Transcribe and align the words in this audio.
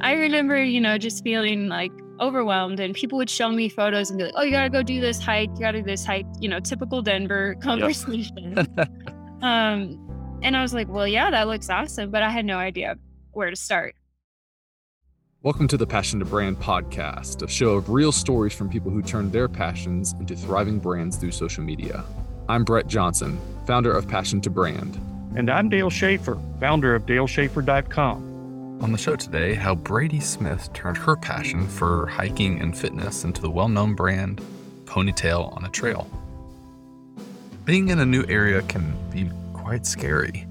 I 0.00 0.12
remember, 0.12 0.62
you 0.62 0.80
know, 0.80 0.98
just 0.98 1.24
feeling 1.24 1.68
like 1.68 1.92
overwhelmed 2.20 2.80
and 2.80 2.94
people 2.94 3.16
would 3.18 3.30
show 3.30 3.50
me 3.50 3.68
photos 3.68 4.10
and 4.10 4.18
be 4.18 4.24
like, 4.24 4.34
oh, 4.36 4.42
you 4.42 4.50
got 4.50 4.64
to 4.64 4.68
go 4.68 4.82
do 4.82 5.00
this 5.00 5.18
hike. 5.22 5.48
You 5.54 5.60
got 5.60 5.72
to 5.72 5.78
do 5.78 5.84
this 5.84 6.04
hike, 6.04 6.26
you 6.38 6.48
know, 6.48 6.60
typical 6.60 7.00
Denver 7.00 7.54
conversation. 7.62 8.58
um, 9.42 10.38
and 10.42 10.56
I 10.56 10.62
was 10.62 10.74
like, 10.74 10.88
well, 10.88 11.08
yeah, 11.08 11.30
that 11.30 11.48
looks 11.48 11.70
awesome. 11.70 12.10
But 12.10 12.22
I 12.22 12.28
had 12.28 12.44
no 12.44 12.58
idea 12.58 12.96
where 13.32 13.48
to 13.48 13.56
start. 13.56 13.94
Welcome 15.42 15.68
to 15.68 15.76
the 15.76 15.86
Passion 15.86 16.18
to 16.18 16.24
Brand 16.26 16.58
podcast, 16.58 17.42
a 17.42 17.48
show 17.48 17.70
of 17.70 17.88
real 17.88 18.12
stories 18.12 18.52
from 18.52 18.68
people 18.68 18.90
who 18.90 19.00
turned 19.00 19.32
their 19.32 19.48
passions 19.48 20.14
into 20.18 20.36
thriving 20.36 20.78
brands 20.78 21.16
through 21.16 21.30
social 21.30 21.62
media. 21.62 22.04
I'm 22.48 22.64
Brett 22.64 22.86
Johnson, 22.86 23.38
founder 23.66 23.92
of 23.92 24.08
Passion 24.08 24.40
to 24.42 24.50
Brand. 24.50 25.00
And 25.36 25.48
I'm 25.50 25.68
Dale 25.68 25.90
Schaefer, 25.90 26.38
founder 26.58 26.94
of 26.94 27.06
DaleSchaefer.com. 27.06 28.35
On 28.80 28.92
the 28.92 28.98
show 28.98 29.16
today, 29.16 29.54
how 29.54 29.74
Bradee 29.74 30.22
Smith 30.22 30.70
turned 30.74 30.98
her 30.98 31.16
passion 31.16 31.66
for 31.66 32.06
hiking 32.06 32.60
and 32.60 32.76
fitness 32.76 33.24
into 33.24 33.40
the 33.40 33.50
well 33.50 33.68
known 33.68 33.94
brand 33.94 34.42
Ponytail 34.84 35.56
on 35.56 35.64
a 35.64 35.68
Trail. 35.70 36.06
Being 37.64 37.88
in 37.88 38.00
a 38.00 38.06
new 38.06 38.24
area 38.28 38.60
can 38.62 38.94
be 39.10 39.30
quite 39.54 39.86
scary. 39.86 40.46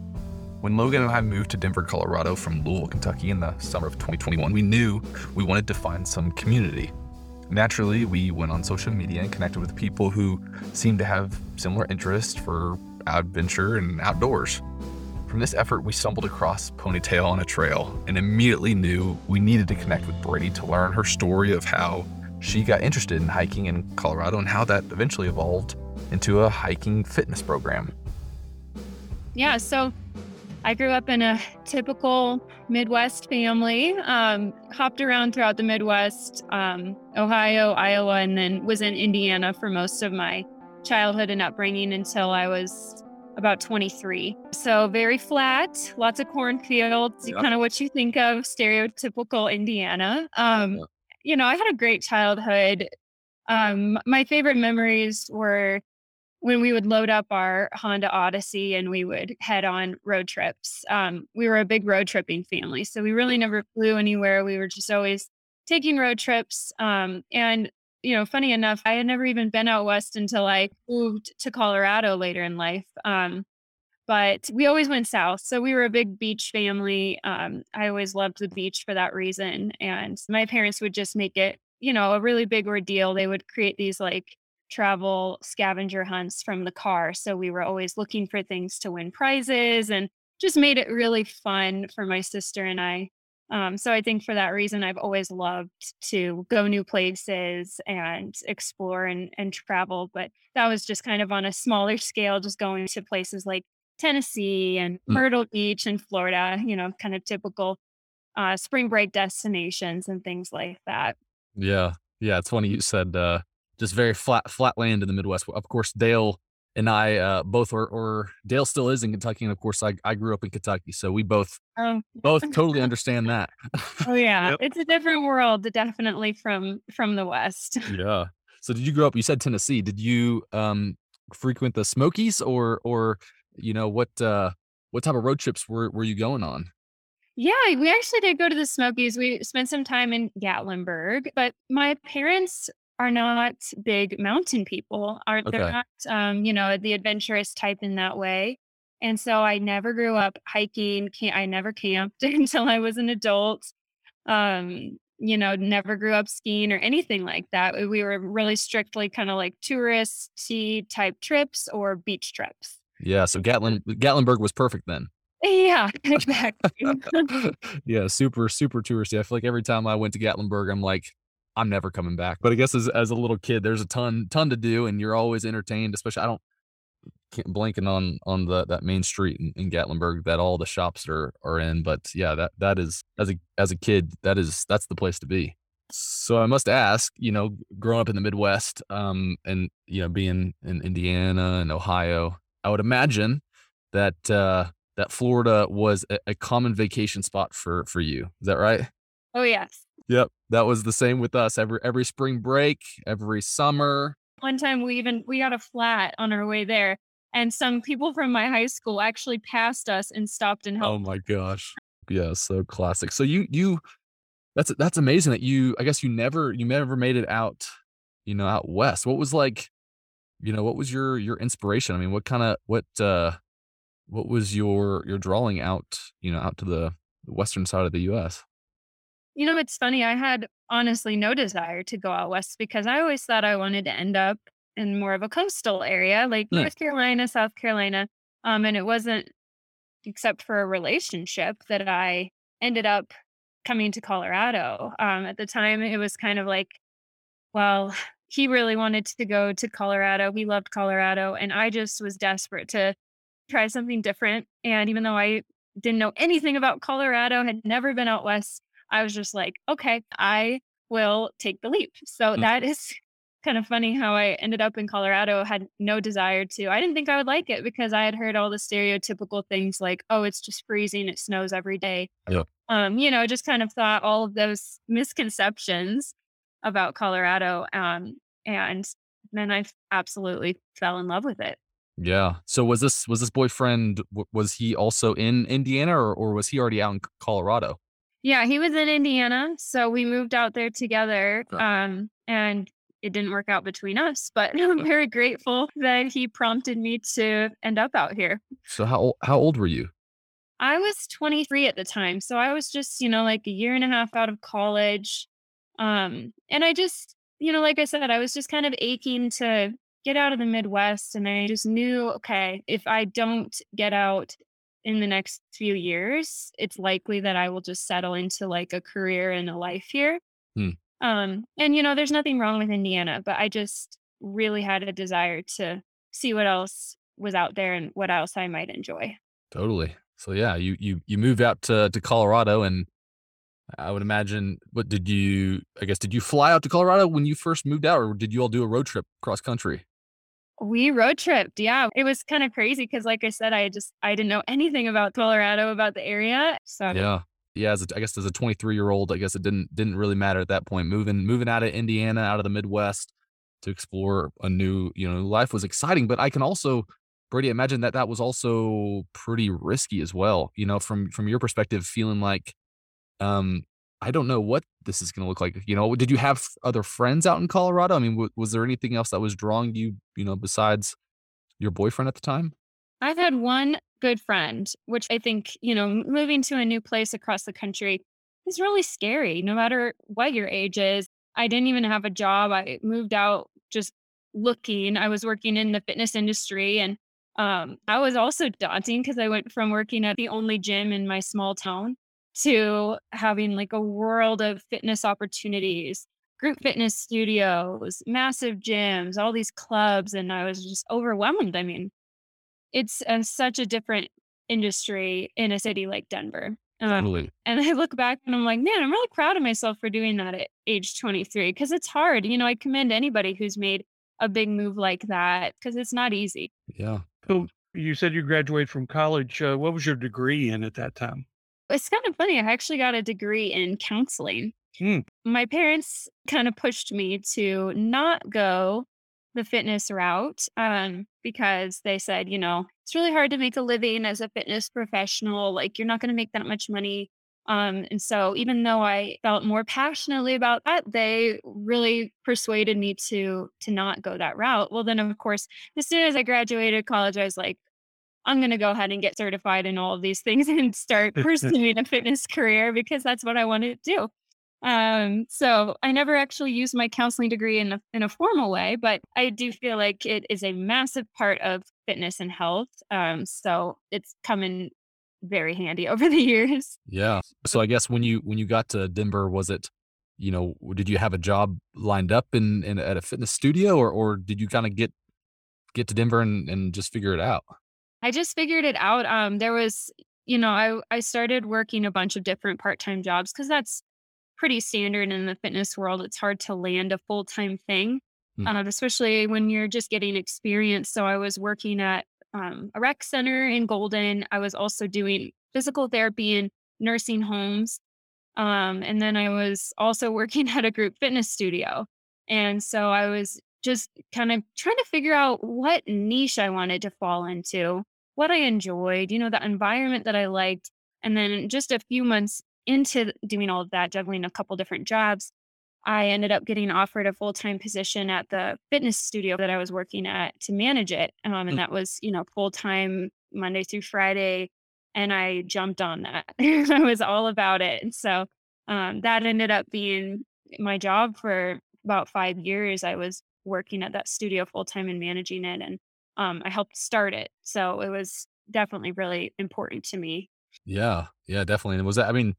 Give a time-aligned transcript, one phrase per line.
[0.61, 3.93] When Logan and I moved to Denver, Colorado from Louisville, Kentucky in the summer of
[3.93, 5.01] 2021, we knew
[5.35, 6.91] we wanted to find some community.
[7.51, 10.41] Naturally, we went on social media and connected with people who
[10.73, 14.63] seemed to have similar interests for adventure and outdoors.
[15.27, 19.67] From this effort, we stumbled across Ponytail on a trail and immediately knew we needed
[19.69, 22.05] to connect with Bradee to learn her story of how
[22.39, 25.75] she got interested in hiking in Colorado and how that eventually evolved
[26.11, 27.91] into a hiking fitness program.
[29.33, 29.91] Yeah, so
[30.63, 36.95] I grew up in a typical Midwest family, um, hopped around throughout the Midwest, um,
[37.17, 40.45] Ohio, Iowa, and then was in Indiana for most of my
[40.83, 43.03] childhood and upbringing until I was
[43.37, 44.35] about 23.
[44.51, 50.27] So very flat, lots of cornfields, kind of what you think of stereotypical Indiana.
[50.37, 50.85] Um,
[51.23, 52.87] You know, I had a great childhood.
[53.49, 55.81] Um, my favorite memories were
[56.39, 60.85] when we would load up our Honda Odyssey and we would head on road trips.
[60.89, 64.45] Um, we were a big road tripping family, so we really never flew anywhere.
[64.45, 65.27] We were just always
[65.65, 66.71] taking road trips.
[66.77, 67.71] Um, and
[68.05, 71.49] you know, funny enough, I had never even been out west until I moved to
[71.49, 72.85] Colorado later in life.
[73.03, 73.45] Um,
[74.07, 75.41] but we always went south.
[75.41, 77.19] So we were a big beach family.
[77.23, 79.71] Um, I always loved the beach for that reason.
[79.79, 83.15] And my parents would just make it, you know, a really big ordeal.
[83.15, 84.37] They would create these like
[84.69, 87.15] travel scavenger hunts from the car.
[87.15, 91.23] So we were always looking for things to win prizes and just made it really
[91.23, 93.09] fun for my sister and I
[93.51, 95.69] um, so I think for that reason, I've always loved
[96.09, 100.09] to go new places and explore and, and travel.
[100.13, 103.63] But that was just kind of on a smaller scale, just going to places like
[103.99, 105.13] Tennessee and mm.
[105.13, 107.77] Myrtle Beach and Florida, you know, kind of typical
[108.35, 111.15] uh, spring break destinations and things like that.
[111.55, 111.93] Yeah.
[112.19, 112.39] Yeah.
[112.39, 113.39] It's funny you said uh,
[113.79, 115.45] just very flat, flat land in the Midwest.
[115.47, 116.39] Of course, Dale
[116.75, 119.95] and I uh, both were, or Dale still is in Kentucky, and of course, I,
[120.03, 122.01] I grew up in Kentucky, so we both oh.
[122.15, 123.49] both totally understand that.
[124.07, 124.59] oh yeah, yep.
[124.61, 127.77] it's a different world, definitely from from the West.
[127.91, 128.25] yeah.
[128.61, 129.15] So did you grow up?
[129.15, 129.81] You said Tennessee.
[129.81, 130.97] Did you um,
[131.33, 133.19] frequent the Smokies, or or
[133.55, 134.51] you know what uh,
[134.91, 136.71] what type of road trips were were you going on?
[137.37, 139.17] Yeah, we actually did go to the Smokies.
[139.17, 142.69] We spent some time in Gatlinburg, but my parents
[142.99, 145.19] are not big mountain people.
[145.27, 145.51] Are okay.
[145.51, 148.59] they're not um, you know, the adventurous type in that way.
[149.01, 151.09] And so I never grew up hiking.
[151.33, 153.71] I never camped until I was an adult.
[154.25, 157.75] Um, you know, never grew up skiing or anything like that.
[157.89, 162.79] We were really strictly kind of like touristy type trips or beach trips.
[162.99, 163.25] Yeah.
[163.25, 165.07] So Gatlin Gatlinburg was perfect then.
[165.43, 166.71] Yeah, exactly.
[167.85, 169.19] yeah, super, super touristy.
[169.19, 171.13] I feel like every time I went to Gatlinburg, I'm like,
[171.55, 172.39] I'm never coming back.
[172.41, 174.99] But I guess as as a little kid, there's a ton ton to do, and
[174.99, 175.93] you're always entertained.
[175.93, 176.41] Especially, I don't
[177.31, 181.07] can't blanking on on the that main street in, in Gatlinburg that all the shops
[181.07, 181.83] are are in.
[181.83, 185.19] But yeah, that that is as a as a kid, that is that's the place
[185.19, 185.55] to be.
[185.91, 190.09] So I must ask, you know, growing up in the Midwest, um, and you know,
[190.09, 193.41] being in Indiana and Ohio, I would imagine
[193.93, 194.65] that uh,
[194.97, 198.25] that Florida was a, a common vacation spot for for you.
[198.41, 198.89] Is that right?
[199.33, 199.84] Oh yes.
[200.07, 201.57] Yep, that was the same with us.
[201.57, 204.15] Every every spring break, every summer.
[204.39, 206.97] One time we even we got a flat on our way there,
[207.33, 211.05] and some people from my high school actually passed us and stopped and oh helped.
[211.07, 211.73] Oh my gosh,
[212.09, 213.11] yeah, so classic.
[213.11, 213.79] So you you
[214.55, 217.67] that's that's amazing that you I guess you never you never made it out,
[218.25, 219.07] you know, out west.
[219.07, 219.69] What was like,
[220.39, 221.95] you know, what was your your inspiration?
[221.95, 223.31] I mean, what kind of what uh
[224.07, 226.93] what was your your drawing out, you know, out to the
[227.25, 228.43] western side of the US?
[229.35, 230.03] You know, it's funny.
[230.03, 233.85] I had honestly no desire to go out west because I always thought I wanted
[233.85, 234.39] to end up
[234.77, 236.61] in more of a coastal area like yeah.
[236.61, 238.07] North Carolina, South Carolina.
[238.43, 239.29] Um, and it wasn't
[240.05, 242.29] except for a relationship that I
[242.61, 243.13] ended up
[243.65, 244.93] coming to Colorado.
[244.99, 246.79] Um, at the time, it was kind of like,
[247.53, 247.93] well,
[248.27, 250.31] he really wanted to go to Colorado.
[250.31, 251.35] He loved Colorado.
[251.35, 252.95] And I just was desperate to
[253.49, 254.47] try something different.
[254.63, 255.43] And even though I
[255.79, 258.61] didn't know anything about Colorado, had never been out west,
[258.91, 260.59] I was just like, okay, I
[260.89, 261.93] will take the leap.
[262.05, 262.41] So Mm.
[262.41, 262.93] that is
[263.43, 266.67] kind of funny how I ended up in Colorado, had no desire to.
[266.67, 269.79] I didn't think I would like it because I had heard all the stereotypical things
[269.79, 272.09] like, oh, it's just freezing, it snows every day.
[272.29, 272.43] Yeah.
[272.69, 276.13] Um, you know, just kind of thought all of those misconceptions
[276.63, 277.65] about Colorado.
[277.73, 278.85] Um, and
[279.31, 281.57] then I absolutely fell in love with it.
[281.97, 282.35] Yeah.
[282.45, 284.01] So was this was this boyfriend
[284.33, 287.79] was he also in Indiana or or was he already out in Colorado?
[288.25, 291.45] Yeah, he was in Indiana, so we moved out there together.
[291.53, 291.63] Okay.
[291.63, 292.67] Um, and
[293.03, 297.51] it didn't work out between us, but I'm very grateful that he prompted me to
[297.61, 298.41] end up out here.
[298.63, 299.89] So how how old were you?
[300.59, 303.75] I was 23 at the time, so I was just, you know, like a year
[303.75, 305.27] and a half out of college.
[305.77, 309.29] Um, and I just, you know, like I said, I was just kind of aching
[309.37, 309.73] to
[310.03, 314.35] get out of the Midwest, and I just knew, okay, if I don't get out
[314.85, 318.79] in the next few years, it's likely that I will just settle into like a
[318.79, 320.19] career and a life here.
[320.55, 320.69] Hmm.
[321.01, 324.93] Um, and you know, there's nothing wrong with Indiana, but I just really had a
[324.93, 329.17] desire to see what else was out there and what else I might enjoy.
[329.51, 329.95] Totally.
[330.17, 332.85] So yeah, you you you moved out to to Colorado and
[333.77, 337.25] I would imagine what did you I guess did you fly out to Colorado when
[337.25, 339.85] you first moved out or did you all do a road trip cross country?
[340.61, 341.59] We road tripped.
[341.59, 341.89] Yeah.
[341.95, 344.87] It was kind of crazy because, like I said, I just, I didn't know anything
[344.87, 346.57] about Colorado, about the area.
[346.65, 347.21] So, Yeah.
[347.55, 349.95] Yeah, as a, I guess as a 23 year old, I guess it didn't didn't
[349.95, 350.89] really matter at that point.
[350.89, 353.13] Moving moving out of Indiana, out of the Midwest
[353.61, 356.05] to explore a new you know life was exciting.
[356.05, 356.83] But I can also,
[357.33, 360.51] Bradee, imagine that that was also pretty risky as well.
[360.57, 362.53] You know, from from your perspective, feeling like,
[363.21, 363.63] um,
[364.05, 365.57] I don't know what this is going to look like.
[365.65, 367.95] You know, did you have other friends out in Colorado?
[367.95, 369.95] I mean, w- was there anything else that was drawing you?
[370.15, 370.95] You know, besides
[371.57, 372.53] your boyfriend at the time?
[373.01, 377.15] I've had one good friend, which I think, you know, moving to a new place
[377.15, 378.05] across the country
[378.45, 381.07] is really scary, no matter what your age is.
[381.35, 382.51] I didn't even have a job.
[382.51, 383.91] I moved out just
[384.35, 384.97] looking.
[384.97, 386.97] I was working in the fitness industry and
[387.37, 391.07] um, I was also daunting because I went from working at the only gym in
[391.07, 391.97] my small town
[392.41, 396.07] to having like a world of fitness opportunities,
[396.39, 400.13] group fitness studios, massive gyms, all these clubs.
[400.13, 401.55] And I was just overwhelmed.
[401.55, 401.91] I mean,
[402.73, 404.09] it's uh, such a different
[404.49, 406.57] industry in a city like Denver.
[406.81, 407.31] Um, Totally.
[407.45, 410.17] and I look back and I'm like, man, I'm really proud of myself for doing
[410.17, 412.25] that at age 23 because it's hard.
[412.25, 413.85] You know, I commend anybody who's made
[414.19, 416.51] a big move like that because it's not easy.
[416.67, 416.99] Yeah.
[417.27, 419.41] So you said you graduated from college.
[419.41, 421.25] Uh, what was your degree in at that time?
[421.69, 422.39] It's kind of funny.
[422.39, 424.53] I actually got a degree in counseling.
[424.77, 424.99] Hmm.
[425.23, 428.85] My parents kind of pushed me to not go
[429.33, 433.61] the fitness route um, because they said, you know, it's really hard to make a
[433.61, 435.53] living as a fitness professional.
[435.53, 437.09] Like, you're not going to make that much money.
[437.47, 442.95] Um, and so, even though I felt more passionately about that, they really persuaded me
[443.09, 444.71] to to not go that route.
[444.71, 445.47] Well, then, of course,
[445.77, 447.59] as soon as I graduated college, I was like,
[448.25, 451.15] I'm going to go ahead and get certified in all of these things and start
[451.15, 454.07] pursuing a fitness career because that's what I want to do.
[454.61, 458.75] Um, so I never actually used my counseling degree in a, in a formal way,
[458.75, 462.69] but I do feel like it is a massive part of fitness and health.
[462.89, 464.71] Um, so it's come in
[465.21, 466.77] very handy over the years.
[466.87, 467.21] Yeah.
[467.45, 469.69] So I guess when you when you got to Denver, was it,
[470.17, 473.77] you know, did you have a job lined up in, in at a fitness studio,
[473.77, 474.91] or or did you kind of get
[475.73, 477.43] get to Denver and, and just figure it out?
[478.05, 479.05] I just figured it out.
[479.07, 479.91] Um, there was,
[480.27, 483.81] you know, I I started working a bunch of different part time jobs because that's
[484.37, 486.01] pretty standard in the fitness world.
[486.01, 487.99] It's hard to land a full time thing,
[488.37, 488.47] Hmm.
[488.47, 490.89] um, especially when you're just getting experience.
[490.89, 494.25] So I was working at um, a rec center in Golden.
[494.31, 497.79] I was also doing physical therapy in nursing homes.
[498.37, 501.85] Um, and then I was also working at a group fitness studio.
[502.27, 506.83] And so I was just kind of trying to figure out what niche I wanted
[506.83, 507.83] to fall into,
[508.15, 510.71] what I enjoyed, you know, the environment that I liked.
[511.03, 514.85] And then just a few months into doing all of that, juggling a couple different
[514.87, 515.31] jobs,
[515.85, 519.57] I ended up getting offered a full time position at the fitness studio that I
[519.57, 521.13] was working at to manage it.
[521.23, 521.49] Um, Mm.
[521.49, 524.49] and that was, you know, full time Monday through Friday.
[524.95, 526.25] And I jumped on that.
[526.39, 527.83] I was all about it.
[527.83, 528.25] And so
[528.67, 530.23] um, that ended up being
[530.57, 532.83] my job for about five years.
[532.83, 535.61] I was working at that studio full time and managing it.
[535.61, 535.77] And
[536.17, 537.29] um, I helped start it.
[537.43, 540.29] So it was definitely really important to me.
[540.65, 541.07] Yeah.
[541.27, 541.77] Yeah, definitely.
[541.77, 542.07] And was that?
[542.07, 542.35] I mean,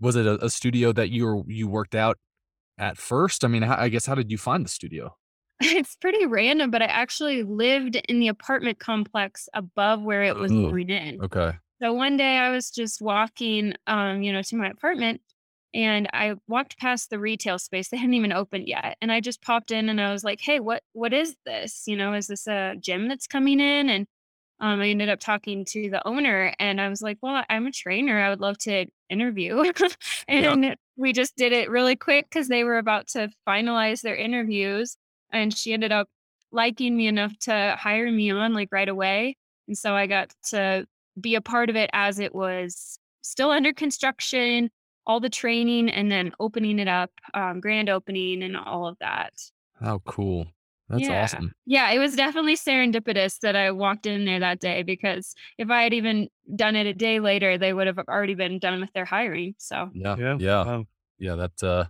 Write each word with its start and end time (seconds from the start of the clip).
was 0.00 0.16
it 0.16 0.26
a, 0.26 0.44
a 0.44 0.50
studio 0.50 0.92
that 0.92 1.10
you 1.10 1.26
were 1.26 1.42
you 1.46 1.68
worked 1.68 1.94
out 1.94 2.18
at 2.78 2.98
first? 2.98 3.44
I 3.44 3.48
mean, 3.48 3.62
how, 3.62 3.76
I 3.78 3.88
guess 3.88 4.06
how 4.06 4.14
did 4.16 4.30
you 4.30 4.38
find 4.38 4.64
the 4.64 4.70
studio? 4.70 5.16
It's 5.60 5.96
pretty 5.96 6.26
random, 6.26 6.70
but 6.70 6.82
I 6.82 6.86
actually 6.86 7.42
lived 7.42 7.96
in 7.96 8.20
the 8.20 8.28
apartment 8.28 8.78
complex 8.78 9.48
above 9.54 10.02
where 10.02 10.22
it 10.22 10.36
was 10.36 10.52
Oh, 10.52 10.68
going 10.70 10.90
in. 10.90 11.24
Okay. 11.24 11.52
So 11.82 11.92
one 11.92 12.16
day 12.16 12.38
I 12.38 12.50
was 12.50 12.70
just 12.70 13.02
walking, 13.02 13.74
um, 13.86 14.22
you 14.22 14.32
know, 14.32 14.42
to 14.42 14.56
my 14.56 14.68
apartment 14.68 15.20
and 15.76 16.08
I 16.14 16.36
walked 16.48 16.78
past 16.78 17.10
the 17.10 17.18
retail 17.18 17.58
space. 17.58 17.90
They 17.90 17.98
hadn't 17.98 18.14
even 18.14 18.32
opened 18.32 18.66
yet. 18.66 18.96
And 19.02 19.12
I 19.12 19.20
just 19.20 19.42
popped 19.42 19.70
in 19.70 19.90
and 19.90 20.00
I 20.00 20.10
was 20.10 20.24
like, 20.24 20.40
"Hey, 20.40 20.58
what 20.58 20.82
what 20.94 21.12
is 21.12 21.36
this? 21.44 21.84
You 21.86 21.96
know, 21.96 22.14
is 22.14 22.28
this 22.28 22.46
a 22.46 22.76
gym 22.80 23.08
that's 23.08 23.26
coming 23.26 23.60
in?" 23.60 23.90
And 23.90 24.06
um, 24.60 24.80
I 24.80 24.88
ended 24.88 25.10
up 25.10 25.20
talking 25.20 25.66
to 25.66 25.90
the 25.90 26.06
owner 26.08 26.54
and 26.58 26.80
I 26.80 26.88
was 26.88 27.02
like, 27.02 27.18
"Well, 27.22 27.44
I'm 27.50 27.66
a 27.66 27.72
trainer. 27.72 28.18
I 28.18 28.30
would 28.30 28.40
love 28.40 28.56
to 28.60 28.86
interview." 29.10 29.72
Yeah. 30.28 30.52
and 30.52 30.76
we 30.96 31.12
just 31.12 31.36
did 31.36 31.52
it 31.52 31.70
really 31.70 31.94
quick 31.94 32.26
because 32.30 32.48
they 32.48 32.64
were 32.64 32.78
about 32.78 33.08
to 33.08 33.28
finalize 33.46 34.00
their 34.00 34.16
interviews. 34.16 34.96
And 35.32 35.54
she 35.56 35.72
ended 35.74 35.92
up 35.92 36.08
liking 36.52 36.96
me 36.96 37.06
enough 37.06 37.38
to 37.40 37.76
hire 37.78 38.10
me 38.10 38.30
on 38.30 38.54
like 38.54 38.70
right 38.72 38.88
away. 38.88 39.36
And 39.68 39.76
so 39.76 39.94
I 39.94 40.06
got 40.06 40.32
to 40.50 40.86
be 41.20 41.34
a 41.34 41.40
part 41.40 41.70
of 41.70 41.76
it 41.76 41.90
as 41.92 42.18
it 42.18 42.34
was 42.34 42.98
still 43.22 43.50
under 43.50 43.72
construction, 43.72 44.70
all 45.06 45.20
the 45.20 45.30
training, 45.30 45.88
and 45.90 46.10
then 46.10 46.32
opening 46.40 46.78
it 46.78 46.88
up, 46.88 47.10
um, 47.34 47.60
grand 47.60 47.88
opening, 47.88 48.42
and 48.42 48.56
all 48.56 48.86
of 48.86 48.96
that. 49.00 49.32
How 49.80 49.98
cool. 50.00 50.46
That's 50.88 51.08
Yeah. 51.08 51.22
awesome. 51.22 51.52
Yeah, 51.66 51.90
it 51.90 51.98
was 51.98 52.14
definitely 52.14 52.56
serendipitous 52.56 53.40
that 53.40 53.56
I 53.56 53.70
walked 53.72 54.06
in 54.06 54.24
there 54.24 54.38
that 54.40 54.60
day 54.60 54.82
because 54.84 55.34
if 55.58 55.68
I 55.70 55.82
had 55.82 55.92
even 55.92 56.28
done 56.54 56.76
it 56.76 56.86
a 56.86 56.94
day 56.94 57.18
later, 57.20 57.58
they 57.58 57.72
would 57.72 57.86
have 57.88 57.98
already 57.98 58.34
been 58.34 58.58
done 58.58 58.80
with 58.80 58.92
their 58.92 59.04
hiring. 59.04 59.54
So, 59.58 59.90
Yeah. 59.94 60.16
Yeah. 60.18 60.36
Yeah. 60.38 60.64
Wow. 60.64 60.84
Yeah. 61.18 61.34
That 61.36 61.62
uh 61.62 61.84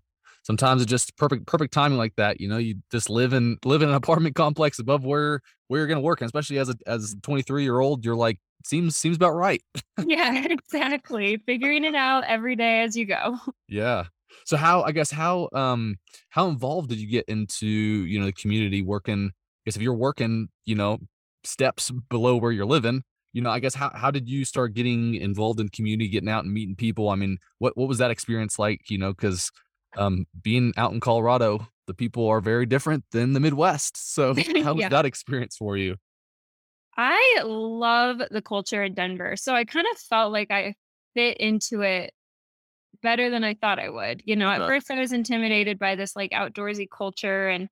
sometimes 0.45 0.81
it's 0.81 0.91
just 0.91 1.17
perfect 1.17 1.47
perfect 1.47 1.75
timing 1.75 1.99
like 1.99 2.15
that. 2.17 2.41
You 2.41 2.49
know, 2.49 2.57
you 2.59 2.77
just 2.91 3.11
live 3.11 3.33
in 3.35 3.59
live 3.65 3.83
in 3.83 3.91
an 3.91 3.95
apartment 4.03 4.35
complex 4.35 4.79
above 4.79 5.05
where 5.05 5.41
where 5.69 5.81
you're 5.81 5.89
gonna 5.89 6.01
work. 6.01 6.21
And 6.23 6.27
especially 6.29 6.59
as 6.59 6.71
a 6.71 6.77
as 6.87 7.13
a 7.13 7.21
23 7.21 7.65
year 7.65 7.79
old, 7.81 8.05
you're 8.05 8.17
like, 8.17 8.39
seems 8.65 8.97
seems 8.97 9.17
about 9.17 9.35
right. 9.35 9.63
yeah, 10.07 10.47
exactly. 10.49 11.39
Figuring 11.47 11.85
it 11.85 11.95
out 11.95 12.25
every 12.25 12.57
day 12.57 12.83
as 12.83 12.97
you 12.97 13.07
go. 13.07 13.37
Yeah. 13.69 14.05
So 14.45 14.57
how 14.57 14.83
I 14.83 14.93
guess 14.93 15.11
how 15.11 15.49
um 15.53 15.97
how 16.29 16.49
involved 16.49 16.89
did 16.91 16.99
you 16.99 17.09
get 17.09 17.25
into, 17.27 17.67
you 17.67 18.21
know, 18.21 18.27
the 18.27 18.33
community 18.33 18.83
working? 18.83 19.31
I 19.33 19.61
guess 19.65 19.77
if 19.77 19.83
you're 19.83 19.95
working, 19.95 20.49
you 20.65 20.75
know, 20.77 20.99
steps 21.43 21.91
below 22.11 22.37
where 22.37 22.53
you're 22.53 22.67
living, 22.67 23.03
you 23.33 23.43
know, 23.43 23.51
I 23.51 23.59
guess 23.59 23.75
how 23.75 23.91
how 23.95 24.11
did 24.11 24.29
you 24.29 24.45
start 24.45 24.75
getting 24.75 25.15
involved 25.15 25.59
in 25.59 25.69
community, 25.69 26.09
getting 26.09 26.29
out 26.29 26.45
and 26.45 26.53
meeting 26.53 26.77
people? 26.77 27.09
I 27.09 27.17
mean, 27.17 27.39
what 27.59 27.77
what 27.77 27.89
was 27.89 27.99
that 27.99 28.11
experience 28.11 28.59
like, 28.59 28.89
you 28.89 28.99
know, 28.99 29.15
cuz 29.15 29.51
um 29.97 30.27
being 30.43 30.73
out 30.77 30.93
in 30.93 31.01
Colorado, 31.01 31.67
the 31.87 31.95
people 31.95 32.29
are 32.29 32.41
very 32.41 32.67
different 32.67 33.05
than 33.13 33.33
the 33.33 33.41
Midwest. 33.41 33.97
So 34.15 34.35
how 34.63 34.75
was 34.75 34.81
yeah. 34.81 34.89
that 34.91 35.07
experience 35.07 35.57
for 35.57 35.77
you? 35.77 35.97
I 36.97 37.43
love 37.45 38.21
the 38.31 38.43
culture 38.43 38.83
in 38.83 38.95
Denver. 38.95 39.37
So 39.37 39.55
I 39.55 39.65
kind 39.65 39.87
of 39.93 39.99
felt 39.99 40.33
like 40.33 40.51
I 40.51 40.75
fit 41.15 41.37
into 41.39 41.83
it 41.83 42.13
better 43.03 43.31
than 43.31 43.45
I 43.45 43.55
thought 43.55 43.79
I 43.79 43.91
would. 43.91 44.23
You 44.25 44.37
know, 44.37 44.51
at 44.51 44.61
Uh, 44.63 44.67
first 44.67 44.91
I 44.91 44.99
was 44.99 45.13
intimidated 45.13 45.79
by 45.79 45.95
this 45.95 46.17
like 46.17 46.31
outdoorsy 46.33 46.87
culture 46.91 47.49
and 47.49 47.69